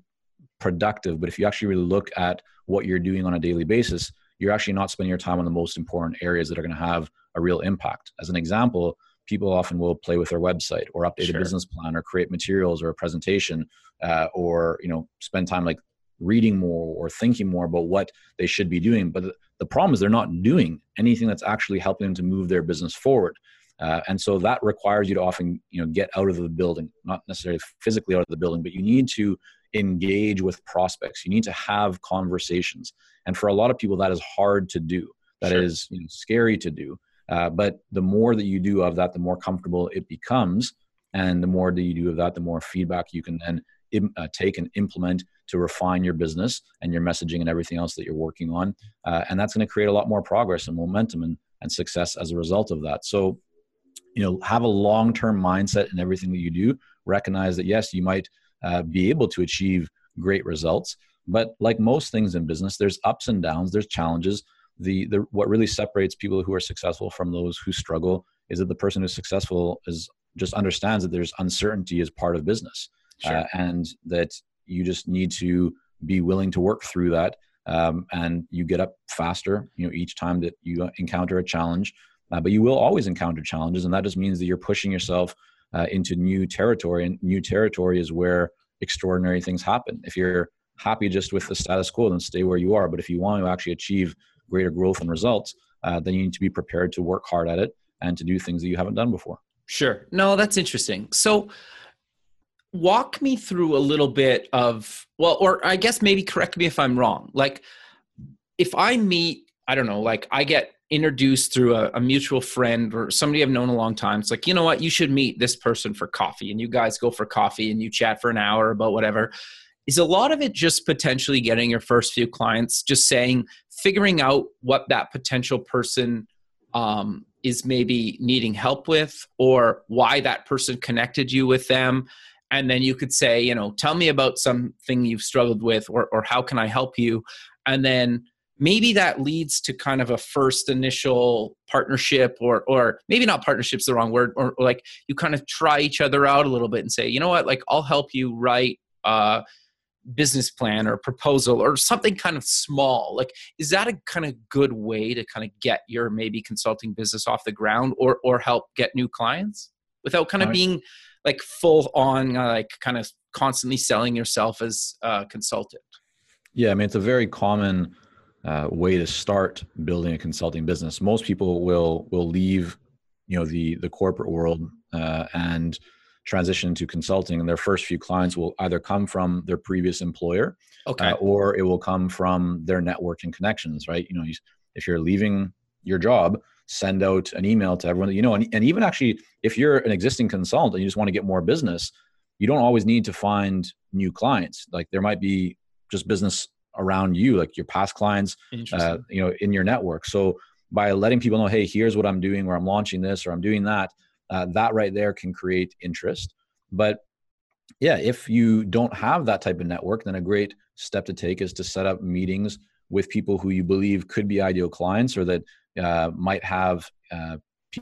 productive 0.59 1.19
but 1.19 1.29
if 1.29 1.39
you 1.39 1.45
actually 1.45 1.67
really 1.67 1.83
look 1.83 2.09
at 2.17 2.41
what 2.65 2.85
you're 2.85 2.99
doing 2.99 3.25
on 3.25 3.33
a 3.33 3.39
daily 3.39 3.63
basis 3.63 4.11
you're 4.39 4.51
actually 4.51 4.73
not 4.73 4.89
spending 4.89 5.09
your 5.09 5.17
time 5.17 5.39
on 5.39 5.45
the 5.45 5.51
most 5.51 5.77
important 5.77 6.17
areas 6.21 6.49
that 6.49 6.57
are 6.57 6.63
going 6.63 6.75
to 6.75 6.77
have 6.77 7.09
a 7.35 7.41
real 7.41 7.59
impact 7.61 8.11
as 8.19 8.29
an 8.29 8.35
example 8.35 8.97
people 9.27 9.51
often 9.51 9.79
will 9.79 9.95
play 9.95 10.17
with 10.17 10.29
their 10.29 10.39
website 10.39 10.87
or 10.93 11.03
update 11.03 11.27
sure. 11.27 11.37
a 11.37 11.39
business 11.39 11.65
plan 11.65 11.95
or 11.95 12.01
create 12.01 12.29
materials 12.31 12.81
or 12.83 12.89
a 12.89 12.93
presentation 12.93 13.65
uh, 14.03 14.27
or 14.33 14.79
you 14.81 14.89
know 14.89 15.07
spend 15.19 15.47
time 15.47 15.63
like 15.65 15.77
reading 16.21 16.57
more 16.57 16.95
or 16.95 17.09
thinking 17.09 17.47
more 17.47 17.65
about 17.65 17.87
what 17.87 18.11
they 18.37 18.45
should 18.45 18.69
be 18.69 18.79
doing. 18.79 19.11
But 19.11 19.23
the, 19.59 19.65
problem 19.65 19.93
is 19.93 19.99
they're 19.99 20.09
not 20.09 20.41
doing 20.41 20.81
anything 20.97 21.27
that's 21.27 21.43
actually 21.43 21.79
helping 21.79 22.07
them 22.07 22.15
to 22.15 22.23
move 22.23 22.49
their 22.49 22.63
business 22.63 22.95
forward. 22.95 23.37
Uh, 23.79 24.01
and 24.07 24.19
so 24.19 24.37
that 24.39 24.59
requires 24.61 25.09
you 25.09 25.15
to 25.15 25.21
often, 25.21 25.61
you 25.69 25.81
know, 25.81 25.87
get 25.87 26.09
out 26.15 26.29
of 26.29 26.35
the 26.35 26.49
building, 26.49 26.91
not 27.03 27.21
necessarily 27.27 27.59
physically 27.79 28.15
out 28.15 28.21
of 28.21 28.27
the 28.29 28.37
building, 28.37 28.61
but 28.61 28.71
you 28.71 28.81
need 28.81 29.07
to 29.07 29.37
engage 29.73 30.41
with 30.41 30.63
prospects. 30.65 31.25
You 31.25 31.31
need 31.31 31.43
to 31.43 31.51
have 31.51 32.01
conversations. 32.01 32.93
And 33.25 33.37
for 33.37 33.47
a 33.47 33.53
lot 33.53 33.71
of 33.71 33.77
people, 33.77 33.97
that 33.97 34.11
is 34.11 34.21
hard 34.21 34.69
to 34.69 34.79
do. 34.79 35.09
That 35.41 35.51
sure. 35.51 35.63
is 35.63 35.87
you 35.89 36.01
know, 36.01 36.07
scary 36.09 36.57
to 36.57 36.71
do. 36.71 36.99
Uh, 37.29 37.49
but 37.49 37.79
the 37.91 38.01
more 38.01 38.35
that 38.35 38.45
you 38.45 38.59
do 38.59 38.81
of 38.81 38.95
that, 38.97 39.13
the 39.13 39.19
more 39.19 39.37
comfortable 39.37 39.89
it 39.93 40.07
becomes. 40.07 40.73
And 41.13 41.41
the 41.41 41.47
more 41.47 41.71
that 41.71 41.81
you 41.81 41.93
do 41.93 42.09
of 42.09 42.17
that, 42.17 42.35
the 42.35 42.41
more 42.41 42.61
feedback 42.61 43.13
you 43.13 43.23
can 43.23 43.39
then 43.45 43.63
Im- 43.91 44.13
uh, 44.17 44.27
take 44.33 44.57
and 44.57 44.69
implement 44.75 45.23
to 45.47 45.57
refine 45.57 46.03
your 46.03 46.13
business 46.13 46.61
and 46.81 46.93
your 46.93 47.01
messaging 47.01 47.41
and 47.41 47.49
everything 47.49 47.77
else 47.77 47.95
that 47.95 48.05
you're 48.05 48.15
working 48.15 48.49
on. 48.49 48.75
Uh, 49.05 49.23
and 49.29 49.39
that's 49.39 49.53
going 49.53 49.65
to 49.65 49.71
create 49.71 49.87
a 49.87 49.91
lot 49.91 50.09
more 50.09 50.21
progress 50.21 50.67
and 50.67 50.75
momentum 50.75 51.23
and, 51.23 51.37
and 51.61 51.71
success 51.71 52.15
as 52.17 52.31
a 52.31 52.37
result 52.37 52.71
of 52.71 52.81
that. 52.81 53.05
So, 53.05 53.37
you 54.15 54.23
know, 54.23 54.39
have 54.43 54.63
a 54.63 54.67
long 54.67 55.13
term 55.13 55.41
mindset 55.41 55.91
in 55.91 55.99
everything 55.99 56.31
that 56.31 56.39
you 56.39 56.51
do. 56.51 56.77
Recognize 57.05 57.57
that, 57.57 57.65
yes, 57.65 57.93
you 57.93 58.01
might 58.01 58.27
uh, 58.63 58.83
be 58.83 59.09
able 59.09 59.27
to 59.29 59.41
achieve 59.41 59.89
great 60.19 60.45
results. 60.45 60.97
But 61.27 61.49
like 61.59 61.79
most 61.79 62.11
things 62.11 62.35
in 62.35 62.45
business, 62.45 62.77
there's 62.77 62.99
ups 63.03 63.27
and 63.27 63.41
downs, 63.41 63.71
there's 63.71 63.87
challenges. 63.87 64.43
The, 64.79 65.05
the 65.07 65.25
what 65.31 65.49
really 65.49 65.67
separates 65.67 66.15
people 66.15 66.43
who 66.43 66.53
are 66.53 66.59
successful 66.59 67.09
from 67.09 67.31
those 67.31 67.57
who 67.57 67.71
struggle 67.71 68.25
is 68.49 68.59
that 68.59 68.67
the 68.67 68.75
person 68.75 69.01
who's 69.01 69.13
successful 69.13 69.81
is 69.85 70.09
just 70.37 70.53
understands 70.53 71.03
that 71.03 71.11
there's 71.11 71.33
uncertainty 71.39 72.01
as 72.01 72.09
part 72.09 72.35
of 72.35 72.45
business 72.45 72.89
sure. 73.21 73.37
uh, 73.37 73.43
and 73.53 73.87
that 74.05 74.31
you 74.65 74.83
just 74.83 75.07
need 75.07 75.31
to 75.31 75.73
be 76.05 76.21
willing 76.21 76.51
to 76.51 76.59
work 76.59 76.83
through 76.83 77.11
that 77.11 77.35
um, 77.67 78.05
and 78.11 78.43
you 78.49 78.63
get 78.63 78.79
up 78.79 78.95
faster 79.09 79.67
you 79.75 79.85
know 79.85 79.93
each 79.93 80.15
time 80.15 80.39
that 80.39 80.53
you 80.63 80.89
encounter 80.97 81.37
a 81.39 81.43
challenge. 81.43 81.93
Uh, 82.31 82.39
but 82.39 82.53
you 82.53 82.61
will 82.61 82.77
always 82.77 83.07
encounter 83.07 83.41
challenges 83.41 83.85
and 83.85 83.93
that 83.93 84.03
just 84.03 84.17
means 84.17 84.39
that 84.39 84.45
you're 84.45 84.57
pushing 84.57 84.91
yourself 84.91 85.35
uh, 85.73 85.85
into 85.91 86.15
new 86.15 86.47
territory 86.47 87.05
and 87.05 87.19
new 87.21 87.41
territory 87.41 87.99
is 87.99 88.11
where 88.11 88.51
extraordinary 88.79 89.41
things 89.41 89.61
happen. 89.61 89.99
If 90.05 90.15
you're 90.15 90.49
happy 90.77 91.09
just 91.09 91.33
with 91.33 91.47
the 91.47 91.55
status 91.55 91.91
quo 91.91 92.09
then 92.09 92.19
stay 92.19 92.43
where 92.43 92.57
you 92.57 92.73
are. 92.73 92.87
But 92.87 92.99
if 92.99 93.09
you 93.09 93.19
want 93.19 93.43
to 93.43 93.49
actually 93.49 93.73
achieve 93.73 94.15
greater 94.49 94.71
growth 94.71 95.01
and 95.01 95.09
results 95.09 95.55
uh, 95.83 95.99
then 95.99 96.13
you 96.13 96.23
need 96.23 96.33
to 96.33 96.39
be 96.39 96.49
prepared 96.49 96.91
to 96.93 97.01
work 97.01 97.23
hard 97.25 97.49
at 97.49 97.59
it 97.59 97.75
and 98.01 98.17
to 98.17 98.23
do 98.23 98.39
things 98.39 98.61
that 98.61 98.69
you 98.69 98.77
haven't 98.77 98.95
done 98.95 99.11
before. 99.11 99.39
Sure. 99.65 100.07
No 100.11 100.35
that's 100.35 100.57
interesting. 100.57 101.09
So 101.11 101.49
walk 102.73 103.21
me 103.21 103.35
through 103.35 103.75
a 103.75 103.79
little 103.79 104.07
bit 104.07 104.47
of 104.53 105.05
well 105.17 105.37
or 105.41 105.65
i 105.65 105.75
guess 105.75 106.01
maybe 106.01 106.23
correct 106.23 106.55
me 106.57 106.65
if 106.65 106.79
i'm 106.79 106.97
wrong. 106.97 107.29
Like 107.33 107.63
if 108.57 108.73
i 108.75 108.97
meet 108.97 109.51
i 109.67 109.75
don't 109.75 109.87
know 109.87 110.01
like 110.01 110.27
i 110.31 110.43
get 110.43 110.71
introduced 110.89 111.53
through 111.53 111.73
a, 111.75 111.89
a, 111.93 112.01
mutual 112.01 112.41
friend 112.41 112.93
or 112.93 113.09
somebody 113.09 113.41
i've 113.41 113.49
known 113.49 113.69
a 113.69 113.73
long 113.73 113.95
time 113.95 114.19
it's 114.19 114.29
like 114.29 114.45
you 114.45 114.53
know 114.53 114.63
what? 114.63 114.81
You 114.81 114.89
should 114.89 115.11
meet 115.11 115.39
this 115.39 115.55
person 115.55 115.93
for 115.93 116.07
coffee 116.07 116.51
and 116.51 116.59
you 116.59 116.67
guys 116.67 116.97
go 116.97 117.11
for 117.11 117.25
coffee 117.25 117.71
and 117.71 117.81
you 117.81 117.89
chat 117.89 118.21
for 118.21 118.29
an 118.29 118.37
hour 118.37 118.71
about 118.71 118.93
whatever. 118.93 119.31
Is 119.87 119.97
a 119.97 120.05
lot 120.05 120.31
of 120.31 120.41
it 120.41 120.53
just 120.53 120.85
potentially 120.85 121.41
getting 121.41 121.69
your 121.69 121.79
first 121.79 122.13
few 122.13 122.27
clients 122.27 122.83
just 122.83 123.07
saying 123.07 123.47
figuring 123.71 124.21
out 124.21 124.45
what 124.61 124.87
that 124.89 125.11
potential 125.11 125.59
person 125.59 126.27
um, 126.73 127.25
is 127.43 127.65
maybe 127.65 128.17
needing 128.19 128.53
help 128.53 128.87
with 128.87 129.25
or 129.37 129.81
why 129.87 130.19
that 130.19 130.45
person 130.45 130.77
connected 130.77 131.31
you 131.31 131.47
with 131.47 131.67
them 131.67 132.07
and 132.51 132.69
then 132.69 132.81
you 132.81 132.93
could 132.93 133.11
say 133.13 133.41
you 133.41 133.55
know 133.55 133.71
tell 133.77 133.95
me 133.95 134.09
about 134.09 134.37
something 134.37 135.05
you've 135.05 135.21
struggled 135.21 135.63
with 135.63 135.89
or, 135.89 136.07
or 136.11 136.21
how 136.23 136.41
can 136.41 136.59
i 136.59 136.67
help 136.67 136.97
you? 136.97 137.23
And 137.65 137.85
then 137.85 138.23
maybe 138.61 138.93
that 138.93 139.19
leads 139.19 139.59
to 139.61 139.73
kind 139.73 140.01
of 140.01 140.11
a 140.11 140.17
first 140.17 140.69
initial 140.69 141.57
partnership 141.69 142.37
or 142.39 142.63
or 142.67 142.99
maybe 143.09 143.25
not 143.25 143.43
partnership's 143.43 143.85
the 143.85 143.95
wrong 143.95 144.11
word 144.11 144.31
or, 144.35 144.53
or 144.57 144.65
like 144.65 144.85
you 145.07 145.15
kind 145.15 145.33
of 145.33 145.45
try 145.47 145.79
each 145.79 145.99
other 145.99 146.25
out 146.25 146.45
a 146.45 146.49
little 146.49 146.69
bit 146.69 146.81
and 146.81 146.91
say 146.91 147.07
you 147.07 147.19
know 147.19 147.29
what? 147.29 147.47
Like 147.47 147.61
i'll 147.69 147.81
help 147.81 148.13
you 148.13 148.35
write 148.35 148.79
a 149.03 149.43
business 150.15 150.49
plan 150.49 150.87
or 150.87 150.97
proposal 150.97 151.61
or 151.61 151.75
something 151.75 152.15
kind 152.15 152.37
of 152.37 152.43
small. 152.43 153.15
Like 153.15 153.33
is 153.57 153.69
that 153.71 153.87
a 153.87 153.97
kind 154.05 154.25
of 154.25 154.35
good 154.49 154.73
way 154.73 155.13
to 155.13 155.25
kind 155.25 155.45
of 155.45 155.51
get 155.59 155.81
your 155.87 156.09
maybe 156.09 156.41
consulting 156.41 156.93
business 156.93 157.27
off 157.27 157.43
the 157.43 157.51
ground 157.51 157.93
or 157.97 158.19
or 158.23 158.39
help 158.39 158.65
get 158.75 158.91
new 158.95 159.07
clients 159.07 159.71
without 160.03 160.29
kind 160.29 160.43
of 160.43 160.51
being 160.51 160.81
like 161.25 161.41
full 161.41 161.89
on 161.93 162.33
like 162.33 162.69
kind 162.79 162.97
of 162.97 163.09
constantly 163.33 163.77
selling 163.77 164.15
yourself 164.15 164.61
as 164.61 164.95
a 165.01 165.25
consultant? 165.25 165.83
Yeah 166.53 166.71
i 166.71 166.73
mean 166.73 166.85
it's 166.85 166.95
a 166.95 166.99
very 166.99 167.27
common 167.27 167.95
uh, 168.43 168.67
way 168.71 168.97
to 168.97 169.05
start 169.05 169.63
building 169.83 170.13
a 170.13 170.17
consulting 170.17 170.65
business. 170.65 171.01
Most 171.01 171.25
people 171.25 171.63
will 171.63 172.07
will 172.11 172.27
leave 172.27 172.77
you 173.27 173.37
know 173.37 173.45
the 173.45 173.75
the 173.75 173.89
corporate 173.89 174.29
world 174.29 174.61
uh, 174.93 175.25
and 175.33 175.79
transition 176.25 176.75
to 176.75 176.85
consulting 176.85 177.39
and 177.39 177.49
their 177.49 177.57
first 177.57 177.85
few 177.85 177.97
clients 177.97 178.37
will 178.37 178.53
either 178.59 178.79
come 178.79 179.07
from 179.07 179.41
their 179.47 179.57
previous 179.57 180.01
employer 180.01 180.55
okay. 180.85 181.09
Uh, 181.09 181.15
or 181.15 181.57
it 181.57 181.63
will 181.63 181.79
come 181.79 182.07
from 182.07 182.61
their 182.63 182.79
network 182.79 183.23
and 183.23 183.35
connections 183.35 183.87
right? 183.87 184.07
You 184.09 184.19
know 184.19 184.25
if 184.75 184.87
you're 184.87 184.99
leaving 184.99 185.51
your 185.83 185.97
job 185.97 186.39
send 186.71 187.03
out 187.03 187.33
an 187.33 187.43
email 187.45 187.75
to 187.75 187.87
everyone 187.87 188.07
that 188.07 188.15
you 188.15 188.21
know 188.21 188.33
and, 188.33 188.47
and 188.53 188.63
even 188.63 188.81
actually 188.81 189.19
if 189.43 189.57
you're 189.57 189.79
an 189.79 189.91
existing 189.91 190.27
consultant 190.27 190.75
and 190.75 190.81
you 190.81 190.87
just 190.87 190.97
want 190.97 191.07
to 191.07 191.11
get 191.11 191.25
more 191.25 191.41
business 191.41 191.91
you 192.41 192.47
don't 192.47 192.57
always 192.57 192.87
need 192.87 193.05
to 193.05 193.13
find 193.13 193.71
new 193.93 194.11
clients. 194.11 194.65
Like 194.71 194.87
there 194.89 194.99
might 194.99 195.21
be 195.21 195.57
just 195.91 196.07
business 196.07 196.47
around 196.75 197.15
you 197.15 197.37
like 197.37 197.55
your 197.55 197.67
past 197.67 197.93
clients 197.93 198.35
uh, 198.73 198.97
you 199.11 199.21
know 199.21 199.31
in 199.41 199.53
your 199.53 199.63
network. 199.63 200.05
So 200.05 200.39
by 200.71 200.91
letting 200.91 201.19
people 201.19 201.37
know 201.37 201.45
hey 201.45 201.67
here's 201.67 201.95
what 201.95 202.05
i'm 202.05 202.19
doing 202.19 202.47
or 202.47 202.55
i'm 202.55 202.65
launching 202.65 203.01
this 203.01 203.27
or 203.27 203.31
i'm 203.31 203.41
doing 203.41 203.63
that 203.65 203.91
uh, 204.31 204.47
that 204.53 204.73
right 204.73 204.93
there 204.93 205.13
can 205.13 205.31
create 205.31 205.75
interest. 205.81 206.33
But 206.71 206.99
yeah 207.79 207.97
if 207.97 208.27
you 208.27 208.63
don't 208.63 208.93
have 208.93 209.27
that 209.27 209.41
type 209.43 209.59
of 209.59 209.67
network 209.67 210.03
then 210.03 210.15
a 210.15 210.21
great 210.21 210.55
step 210.73 211.05
to 211.05 211.13
take 211.13 211.41
is 211.41 211.53
to 211.53 211.63
set 211.63 211.85
up 211.85 212.01
meetings 212.01 212.57
with 212.89 213.07
people 213.09 213.37
who 213.37 213.51
you 213.51 213.63
believe 213.63 214.07
could 214.07 214.27
be 214.27 214.41
ideal 214.41 214.67
clients 214.67 215.15
or 215.15 215.25
that 215.25 215.43
uh, 215.79 216.11
might 216.15 216.43
have 216.43 216.89
uh, 217.11 217.37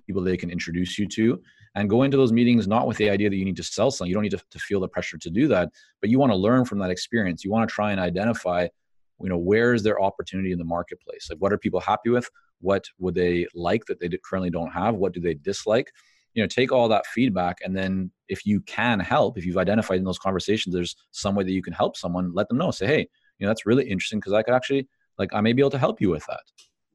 people 0.06 0.22
they 0.22 0.38
can 0.38 0.50
introduce 0.50 0.98
you 0.98 1.08
to. 1.08 1.42
And 1.76 1.90
go 1.90 2.02
into 2.04 2.18
those 2.18 2.34
meetings 2.34 2.68
not 2.68 2.88
with 2.88 2.98
the 2.98 3.10
idea 3.10 3.30
that 3.30 3.36
you 3.36 3.46
need 3.46 3.56
to 3.56 3.64
sell 3.64 3.92
something 3.92 4.10
you 4.10 4.16
don't 4.16 4.24
need 4.24 4.32
to, 4.32 4.42
to 4.50 4.60
feel 4.60 4.80
the 4.80 4.88
pressure 4.88 5.20
to 5.20 5.30
do 5.30 5.48
that 5.50 5.70
but 6.02 6.10
you 6.10 6.18
want 6.18 6.32
to 6.32 6.36
learn 6.36 6.66
from 6.66 6.80
that 6.80 6.90
experience. 6.90 7.46
You 7.46 7.52
want 7.52 7.70
to 7.70 7.74
try 7.74 7.92
and 7.92 8.02
identify 8.02 8.68
you 9.22 9.30
know 9.30 9.38
where 9.38 9.74
is 9.74 9.84
their 9.84 10.02
opportunity 10.02 10.52
in 10.52 10.58
the 10.58 10.66
marketplace? 10.66 11.28
Like 11.30 11.40
what 11.40 11.54
are 11.54 11.58
people 11.58 11.80
happy 11.80 12.10
with? 12.10 12.28
What 12.60 12.86
would 12.98 13.14
they 13.14 13.46
like 13.54 13.86
that 13.86 14.00
they 14.00 14.10
currently 14.26 14.50
don't 14.50 14.72
have? 14.72 14.96
What 14.96 15.14
do 15.14 15.22
they 15.22 15.36
dislike? 15.36 15.92
You 16.34 16.44
know 16.44 16.48
take 16.48 16.72
all 16.72 16.90
that 16.90 17.06
feedback 17.06 17.60
and 17.64 17.78
then 17.78 18.12
if 18.28 18.46
you 18.46 18.62
can 18.62 19.00
help 19.00 19.38
if 19.38 19.46
you've 19.46 19.58
identified 19.58 20.00
in 20.00 20.04
those 20.04 20.20
conversations 20.20 20.74
there's 20.74 20.96
some 21.12 21.36
way 21.36 21.44
that 21.44 21.52
you 21.52 21.62
can 21.62 21.74
help 21.74 21.96
someone 21.96 22.34
let 22.34 22.50
them 22.50 22.58
know. 22.58 22.72
Say 22.72 22.88
hey 22.88 23.08
you 23.40 23.46
know 23.46 23.50
that's 23.50 23.66
really 23.66 23.90
interesting 23.90 24.20
because 24.20 24.34
i 24.34 24.44
could 24.44 24.54
actually 24.54 24.88
like 25.18 25.34
i 25.34 25.42
may 25.42 25.54
be 25.54 25.62
able 25.62 25.70
to 25.72 25.78
help 25.78 26.00
you 26.00 26.10
with 26.10 26.26
that 26.28 26.42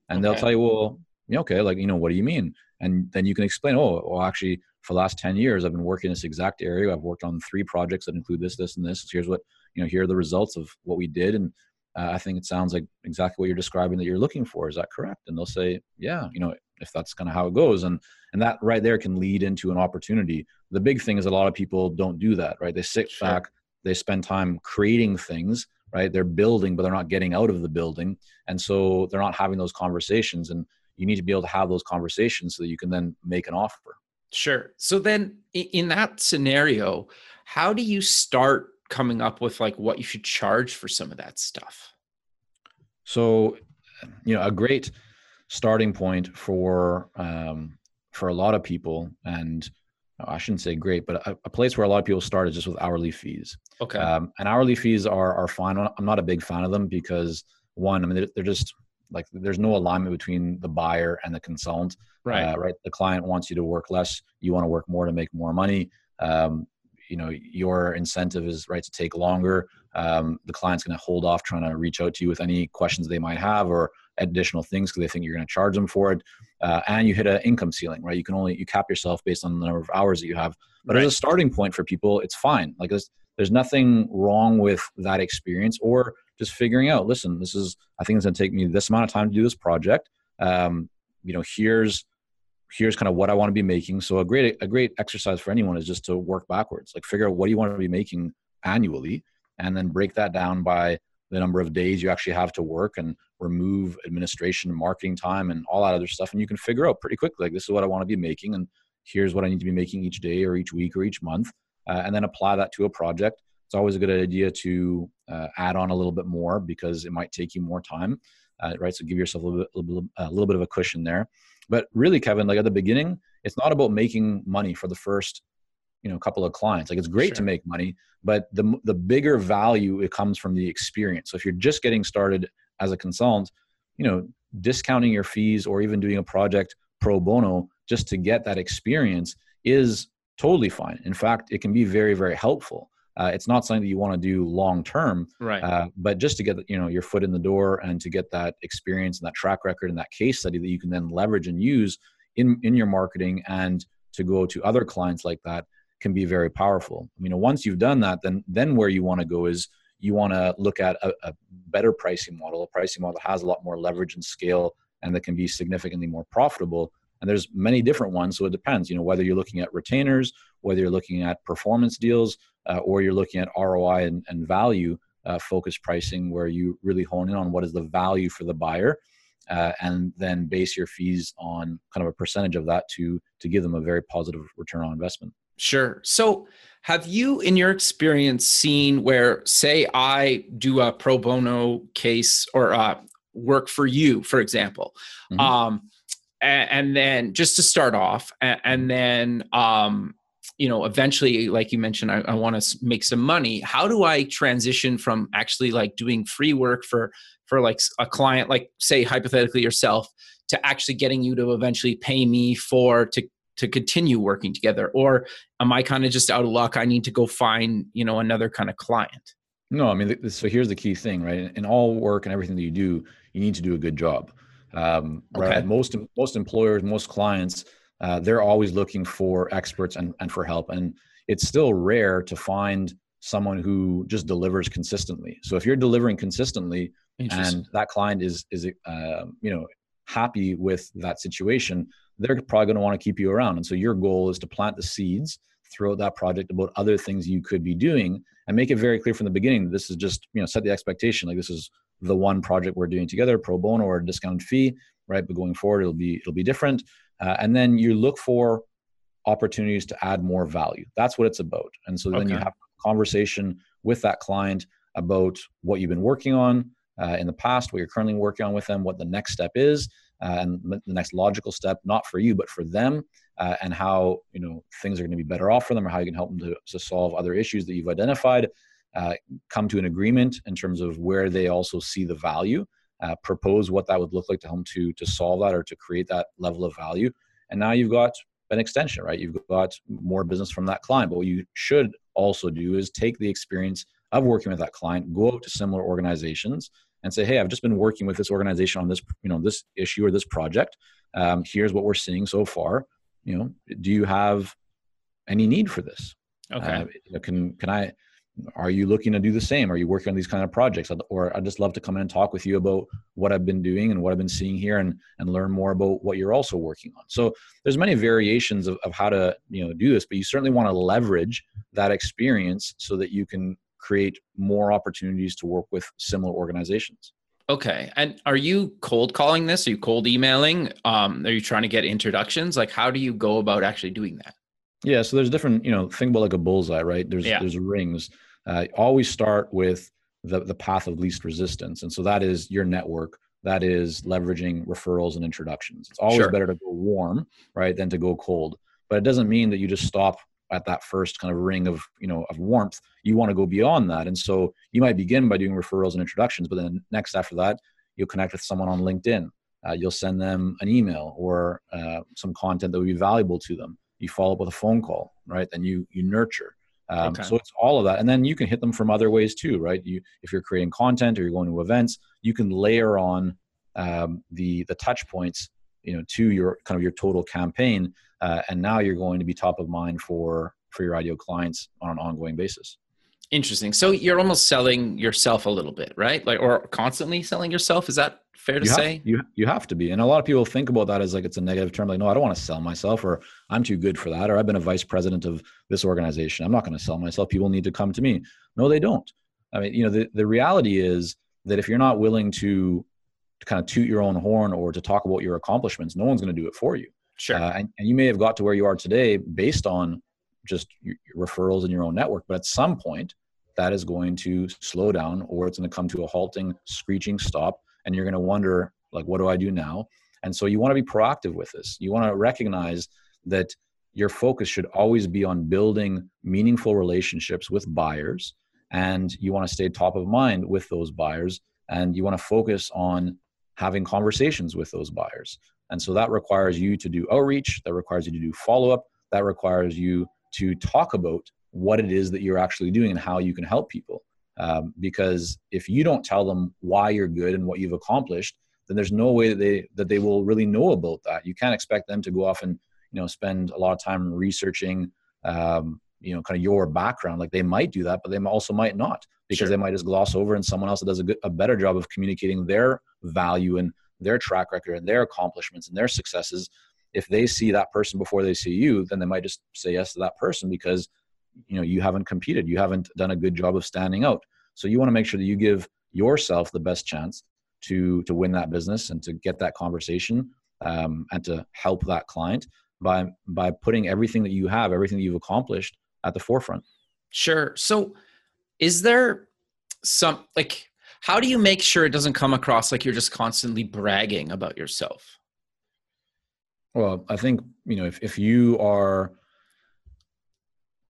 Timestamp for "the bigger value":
128.84-130.00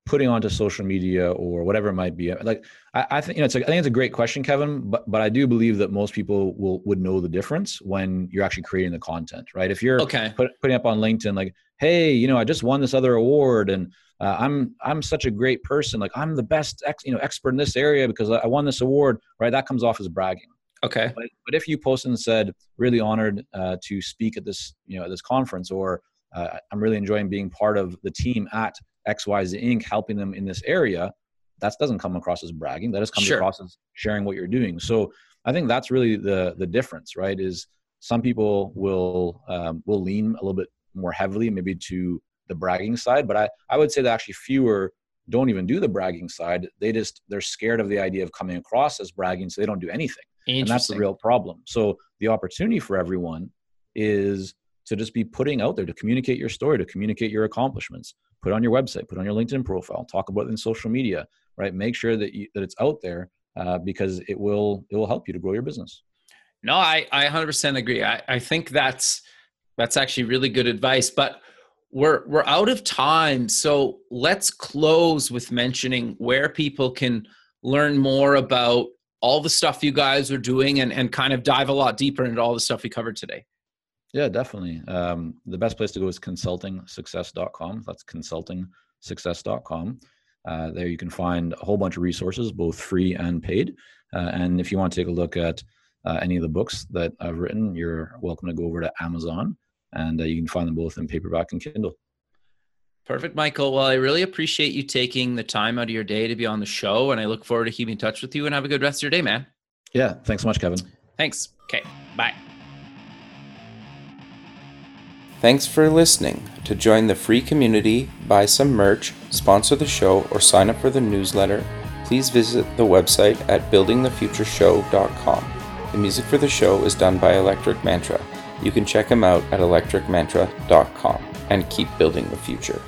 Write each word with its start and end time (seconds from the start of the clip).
putting 0.06 0.28
onto 0.28 0.48
social 0.48 0.84
media 0.84 1.32
or 1.32 1.64
whatever 1.64 1.88
it 1.88 1.94
might 1.94 2.16
be 2.16 2.34
like 2.34 2.64
i, 2.92 3.06
I 3.12 3.20
think 3.20 3.36
you 3.36 3.40
know 3.40 3.46
it's 3.46 3.54
a, 3.54 3.62
i 3.62 3.66
think 3.66 3.78
it's 3.78 3.86
a 3.86 3.90
great 3.90 4.12
question 4.12 4.42
kevin 4.42 4.90
but 4.90 5.10
but 5.10 5.22
i 5.22 5.28
do 5.28 5.46
believe 5.46 5.78
that 5.78 5.92
most 5.92 6.12
people 6.12 6.54
will 6.56 6.82
would 6.84 7.00
know 7.00 7.20
the 7.20 7.28
difference 7.28 7.80
when 7.80 8.28
you're 8.30 8.44
actually 8.44 8.64
creating 8.64 8.92
the 8.92 8.98
content 8.98 9.48
right? 9.54 9.70
If 9.70 9.82
you're 9.82 10.00
okay. 10.02 10.32
put, 10.36 10.50
putting 10.60 10.74
up 10.74 10.84
on 10.84 10.98
linkedin 10.98 11.34
like 11.34 11.54
hey 11.84 12.12
you 12.12 12.26
know 12.26 12.38
i 12.38 12.44
just 12.44 12.62
won 12.62 12.80
this 12.80 12.94
other 12.94 13.14
award 13.14 13.68
and 13.68 13.92
uh, 14.20 14.36
i'm 14.38 14.74
i'm 14.82 15.02
such 15.02 15.26
a 15.26 15.30
great 15.30 15.62
person 15.62 16.00
like 16.00 16.12
i'm 16.14 16.34
the 16.34 16.42
best 16.42 16.82
ex, 16.86 17.04
you 17.04 17.12
know 17.12 17.18
expert 17.18 17.50
in 17.50 17.56
this 17.56 17.76
area 17.76 18.08
because 18.08 18.30
i 18.30 18.46
won 18.46 18.64
this 18.64 18.80
award 18.80 19.18
right 19.38 19.50
that 19.50 19.66
comes 19.66 19.84
off 19.84 20.00
as 20.00 20.08
bragging 20.08 20.48
okay 20.82 21.12
but, 21.14 21.24
but 21.44 21.54
if 21.54 21.68
you 21.68 21.76
posted 21.76 22.08
and 22.10 22.18
said 22.18 22.52
really 22.78 23.00
honored 23.00 23.44
uh, 23.54 23.76
to 23.82 24.00
speak 24.00 24.36
at 24.36 24.44
this 24.44 24.74
you 24.86 24.98
know 24.98 25.04
at 25.04 25.10
this 25.10 25.22
conference 25.22 25.70
or 25.70 26.00
uh, 26.34 26.56
i'm 26.72 26.80
really 26.80 26.96
enjoying 26.96 27.28
being 27.28 27.50
part 27.50 27.76
of 27.76 27.96
the 28.02 28.10
team 28.10 28.48
at 28.52 28.74
XYZ 29.08 29.62
Inc. 29.62 29.84
helping 29.84 30.16
them 30.16 30.34
in 30.34 30.44
this 30.44 30.62
area, 30.64 31.12
that 31.60 31.74
doesn't 31.78 31.98
come 31.98 32.16
across 32.16 32.42
as 32.42 32.52
bragging. 32.52 32.90
That 32.90 33.00
just 33.00 33.14
comes 33.14 33.26
sure. 33.26 33.36
across 33.36 33.60
as 33.60 33.76
sharing 33.92 34.24
what 34.24 34.36
you're 34.36 34.46
doing. 34.46 34.78
So 34.78 35.12
I 35.44 35.52
think 35.52 35.68
that's 35.68 35.90
really 35.90 36.16
the 36.16 36.54
the 36.58 36.66
difference, 36.66 37.16
right? 37.16 37.38
Is 37.38 37.66
some 38.00 38.22
people 38.22 38.72
will 38.74 39.42
um, 39.48 39.82
will 39.86 40.02
lean 40.02 40.30
a 40.30 40.44
little 40.44 40.54
bit 40.54 40.68
more 40.94 41.12
heavily, 41.12 41.50
maybe 41.50 41.74
to 41.74 42.20
the 42.48 42.54
bragging 42.54 42.96
side, 42.96 43.26
but 43.26 43.36
I 43.36 43.48
I 43.70 43.76
would 43.78 43.90
say 43.90 44.02
that 44.02 44.12
actually 44.12 44.34
fewer 44.34 44.92
don't 45.30 45.48
even 45.48 45.66
do 45.66 45.80
the 45.80 45.88
bragging 45.88 46.28
side. 46.28 46.68
They 46.80 46.92
just 46.92 47.22
they're 47.28 47.40
scared 47.40 47.80
of 47.80 47.88
the 47.88 47.98
idea 47.98 48.22
of 48.22 48.32
coming 48.32 48.56
across 48.56 49.00
as 49.00 49.10
bragging, 49.10 49.50
so 49.50 49.60
they 49.60 49.66
don't 49.66 49.80
do 49.80 49.88
anything, 49.88 50.24
and 50.46 50.68
that's 50.68 50.88
the 50.88 50.96
real 50.96 51.14
problem. 51.14 51.62
So 51.66 51.98
the 52.20 52.28
opportunity 52.28 52.78
for 52.78 52.96
everyone 52.96 53.50
is 53.94 54.54
to 54.86 54.96
just 54.96 55.14
be 55.14 55.24
putting 55.24 55.62
out 55.62 55.76
there 55.76 55.86
to 55.86 55.94
communicate 55.94 56.38
your 56.38 56.48
story, 56.48 56.76
to 56.78 56.84
communicate 56.84 57.30
your 57.30 57.44
accomplishments, 57.44 58.14
put 58.42 58.52
on 58.52 58.62
your 58.62 58.72
website, 58.72 59.08
put 59.08 59.16
on 59.18 59.24
your 59.24 59.34
LinkedIn 59.34 59.64
profile, 59.64 60.04
talk 60.04 60.28
about 60.28 60.46
it 60.46 60.50
in 60.50 60.56
social 60.56 60.90
media, 60.90 61.26
right? 61.56 61.74
Make 61.74 61.94
sure 61.94 62.16
that 62.16 62.34
you, 62.34 62.48
that 62.54 62.62
it's 62.62 62.74
out 62.80 63.00
there 63.00 63.30
uh, 63.56 63.78
because 63.78 64.20
it 64.28 64.38
will 64.38 64.84
it 64.90 64.96
will 64.96 65.06
help 65.06 65.26
you 65.26 65.32
to 65.32 65.40
grow 65.40 65.52
your 65.52 65.62
business. 65.62 66.02
No, 66.62 66.74
I 66.74 67.06
I 67.12 67.26
100% 67.26 67.76
agree. 67.76 68.02
I 68.04 68.22
I 68.28 68.38
think 68.38 68.70
that's 68.70 69.22
that's 69.76 69.96
actually 69.96 70.24
really 70.24 70.48
good 70.48 70.66
advice, 70.66 71.10
but 71.10 71.40
we're 71.94 72.26
we're 72.26 72.44
out 72.44 72.68
of 72.68 72.82
time, 72.82 73.48
so 73.48 74.00
let's 74.10 74.50
close 74.50 75.30
with 75.30 75.52
mentioning 75.52 76.16
where 76.18 76.48
people 76.48 76.90
can 76.90 77.26
learn 77.62 77.96
more 77.96 78.34
about 78.34 78.88
all 79.20 79.40
the 79.40 79.48
stuff 79.48 79.82
you 79.82 79.92
guys 79.92 80.30
are 80.32 80.38
doing 80.38 80.80
and 80.80 80.92
and 80.92 81.12
kind 81.12 81.32
of 81.32 81.44
dive 81.44 81.68
a 81.68 81.72
lot 81.72 81.96
deeper 81.96 82.24
into 82.24 82.42
all 82.42 82.52
the 82.52 82.60
stuff 82.60 82.82
we 82.82 82.90
covered 82.90 83.16
today. 83.16 83.44
Yeah, 84.12 84.28
definitely. 84.28 84.82
Um, 84.88 85.34
the 85.46 85.58
best 85.58 85.76
place 85.76 85.92
to 85.92 86.00
go 86.00 86.08
is 86.08 86.18
consultingsuccess.com. 86.18 87.84
That's 87.86 88.04
consultingsuccess.com. 88.04 90.00
Uh, 90.46 90.70
there 90.72 90.86
you 90.86 90.96
can 90.96 91.10
find 91.10 91.52
a 91.52 91.64
whole 91.64 91.76
bunch 91.76 91.96
of 91.96 92.02
resources, 92.02 92.52
both 92.52 92.78
free 92.78 93.14
and 93.14 93.42
paid. 93.42 93.74
Uh, 94.12 94.30
and 94.32 94.60
if 94.60 94.70
you 94.70 94.78
want 94.78 94.92
to 94.92 95.00
take 95.00 95.08
a 95.08 95.12
look 95.12 95.36
at 95.36 95.62
uh, 96.04 96.18
any 96.20 96.36
of 96.36 96.42
the 96.42 96.48
books 96.48 96.86
that 96.90 97.12
I've 97.18 97.38
written, 97.38 97.74
you're 97.74 98.16
welcome 98.20 98.48
to 98.48 98.54
go 98.54 98.66
over 98.66 98.80
to 98.80 98.92
Amazon 99.00 99.56
and 99.94 100.20
uh, 100.20 100.24
you 100.24 100.36
can 100.36 100.46
find 100.46 100.68
them 100.68 100.74
both 100.74 100.98
in 100.98 101.06
paperback 101.06 101.52
and 101.52 101.60
Kindle. 101.62 101.96
Perfect, 103.06 103.34
Michael. 103.34 103.74
Well, 103.74 103.84
I 103.84 103.94
really 103.94 104.22
appreciate 104.22 104.72
you 104.72 104.82
taking 104.82 105.34
the 105.34 105.42
time 105.42 105.78
out 105.78 105.84
of 105.84 105.90
your 105.90 106.04
day 106.04 106.26
to 106.26 106.36
be 106.36 106.46
on 106.46 106.60
the 106.60 106.66
show, 106.66 107.10
and 107.10 107.20
I 107.20 107.26
look 107.26 107.44
forward 107.44 107.66
to 107.66 107.70
keeping 107.70 107.92
in 107.92 107.98
touch 107.98 108.22
with 108.22 108.34
you 108.34 108.46
and 108.46 108.54
have 108.54 108.64
a 108.64 108.68
good 108.68 108.80
rest 108.80 109.00
of 109.00 109.02
your 109.02 109.10
day, 109.10 109.20
man. 109.22 109.46
Yeah, 109.92 110.14
thanks 110.24 110.42
so 110.42 110.48
much, 110.48 110.58
Kevin. 110.58 110.78
Thanks. 111.18 111.50
Okay, 111.64 111.82
bye. 112.16 112.34
Thanks 115.40 115.66
for 115.66 115.90
listening. 115.90 116.42
To 116.64 116.74
join 116.74 117.06
the 117.06 117.14
free 117.14 117.42
community, 117.42 118.08
buy 118.26 118.46
some 118.46 118.72
merch, 118.72 119.12
sponsor 119.28 119.76
the 119.76 119.86
show, 119.86 120.22
or 120.30 120.40
sign 120.40 120.70
up 120.70 120.80
for 120.80 120.88
the 120.88 121.02
newsletter, 121.02 121.62
please 122.06 122.30
visit 122.30 122.64
the 122.78 122.84
website 122.84 123.38
at 123.48 123.70
buildingthefutureshow.com. 123.70 125.52
The 125.92 125.98
music 125.98 126.24
for 126.24 126.38
the 126.38 126.48
show 126.48 126.82
is 126.84 126.94
done 126.94 127.18
by 127.18 127.36
Electric 127.36 127.84
Mantra. 127.84 128.18
You 128.64 128.72
can 128.72 128.84
check 128.84 129.08
them 129.08 129.22
out 129.22 129.44
at 129.52 129.60
electricmantra.com 129.60 131.22
and 131.50 131.70
keep 131.70 131.88
building 131.98 132.28
the 132.30 132.36
future. 132.36 132.80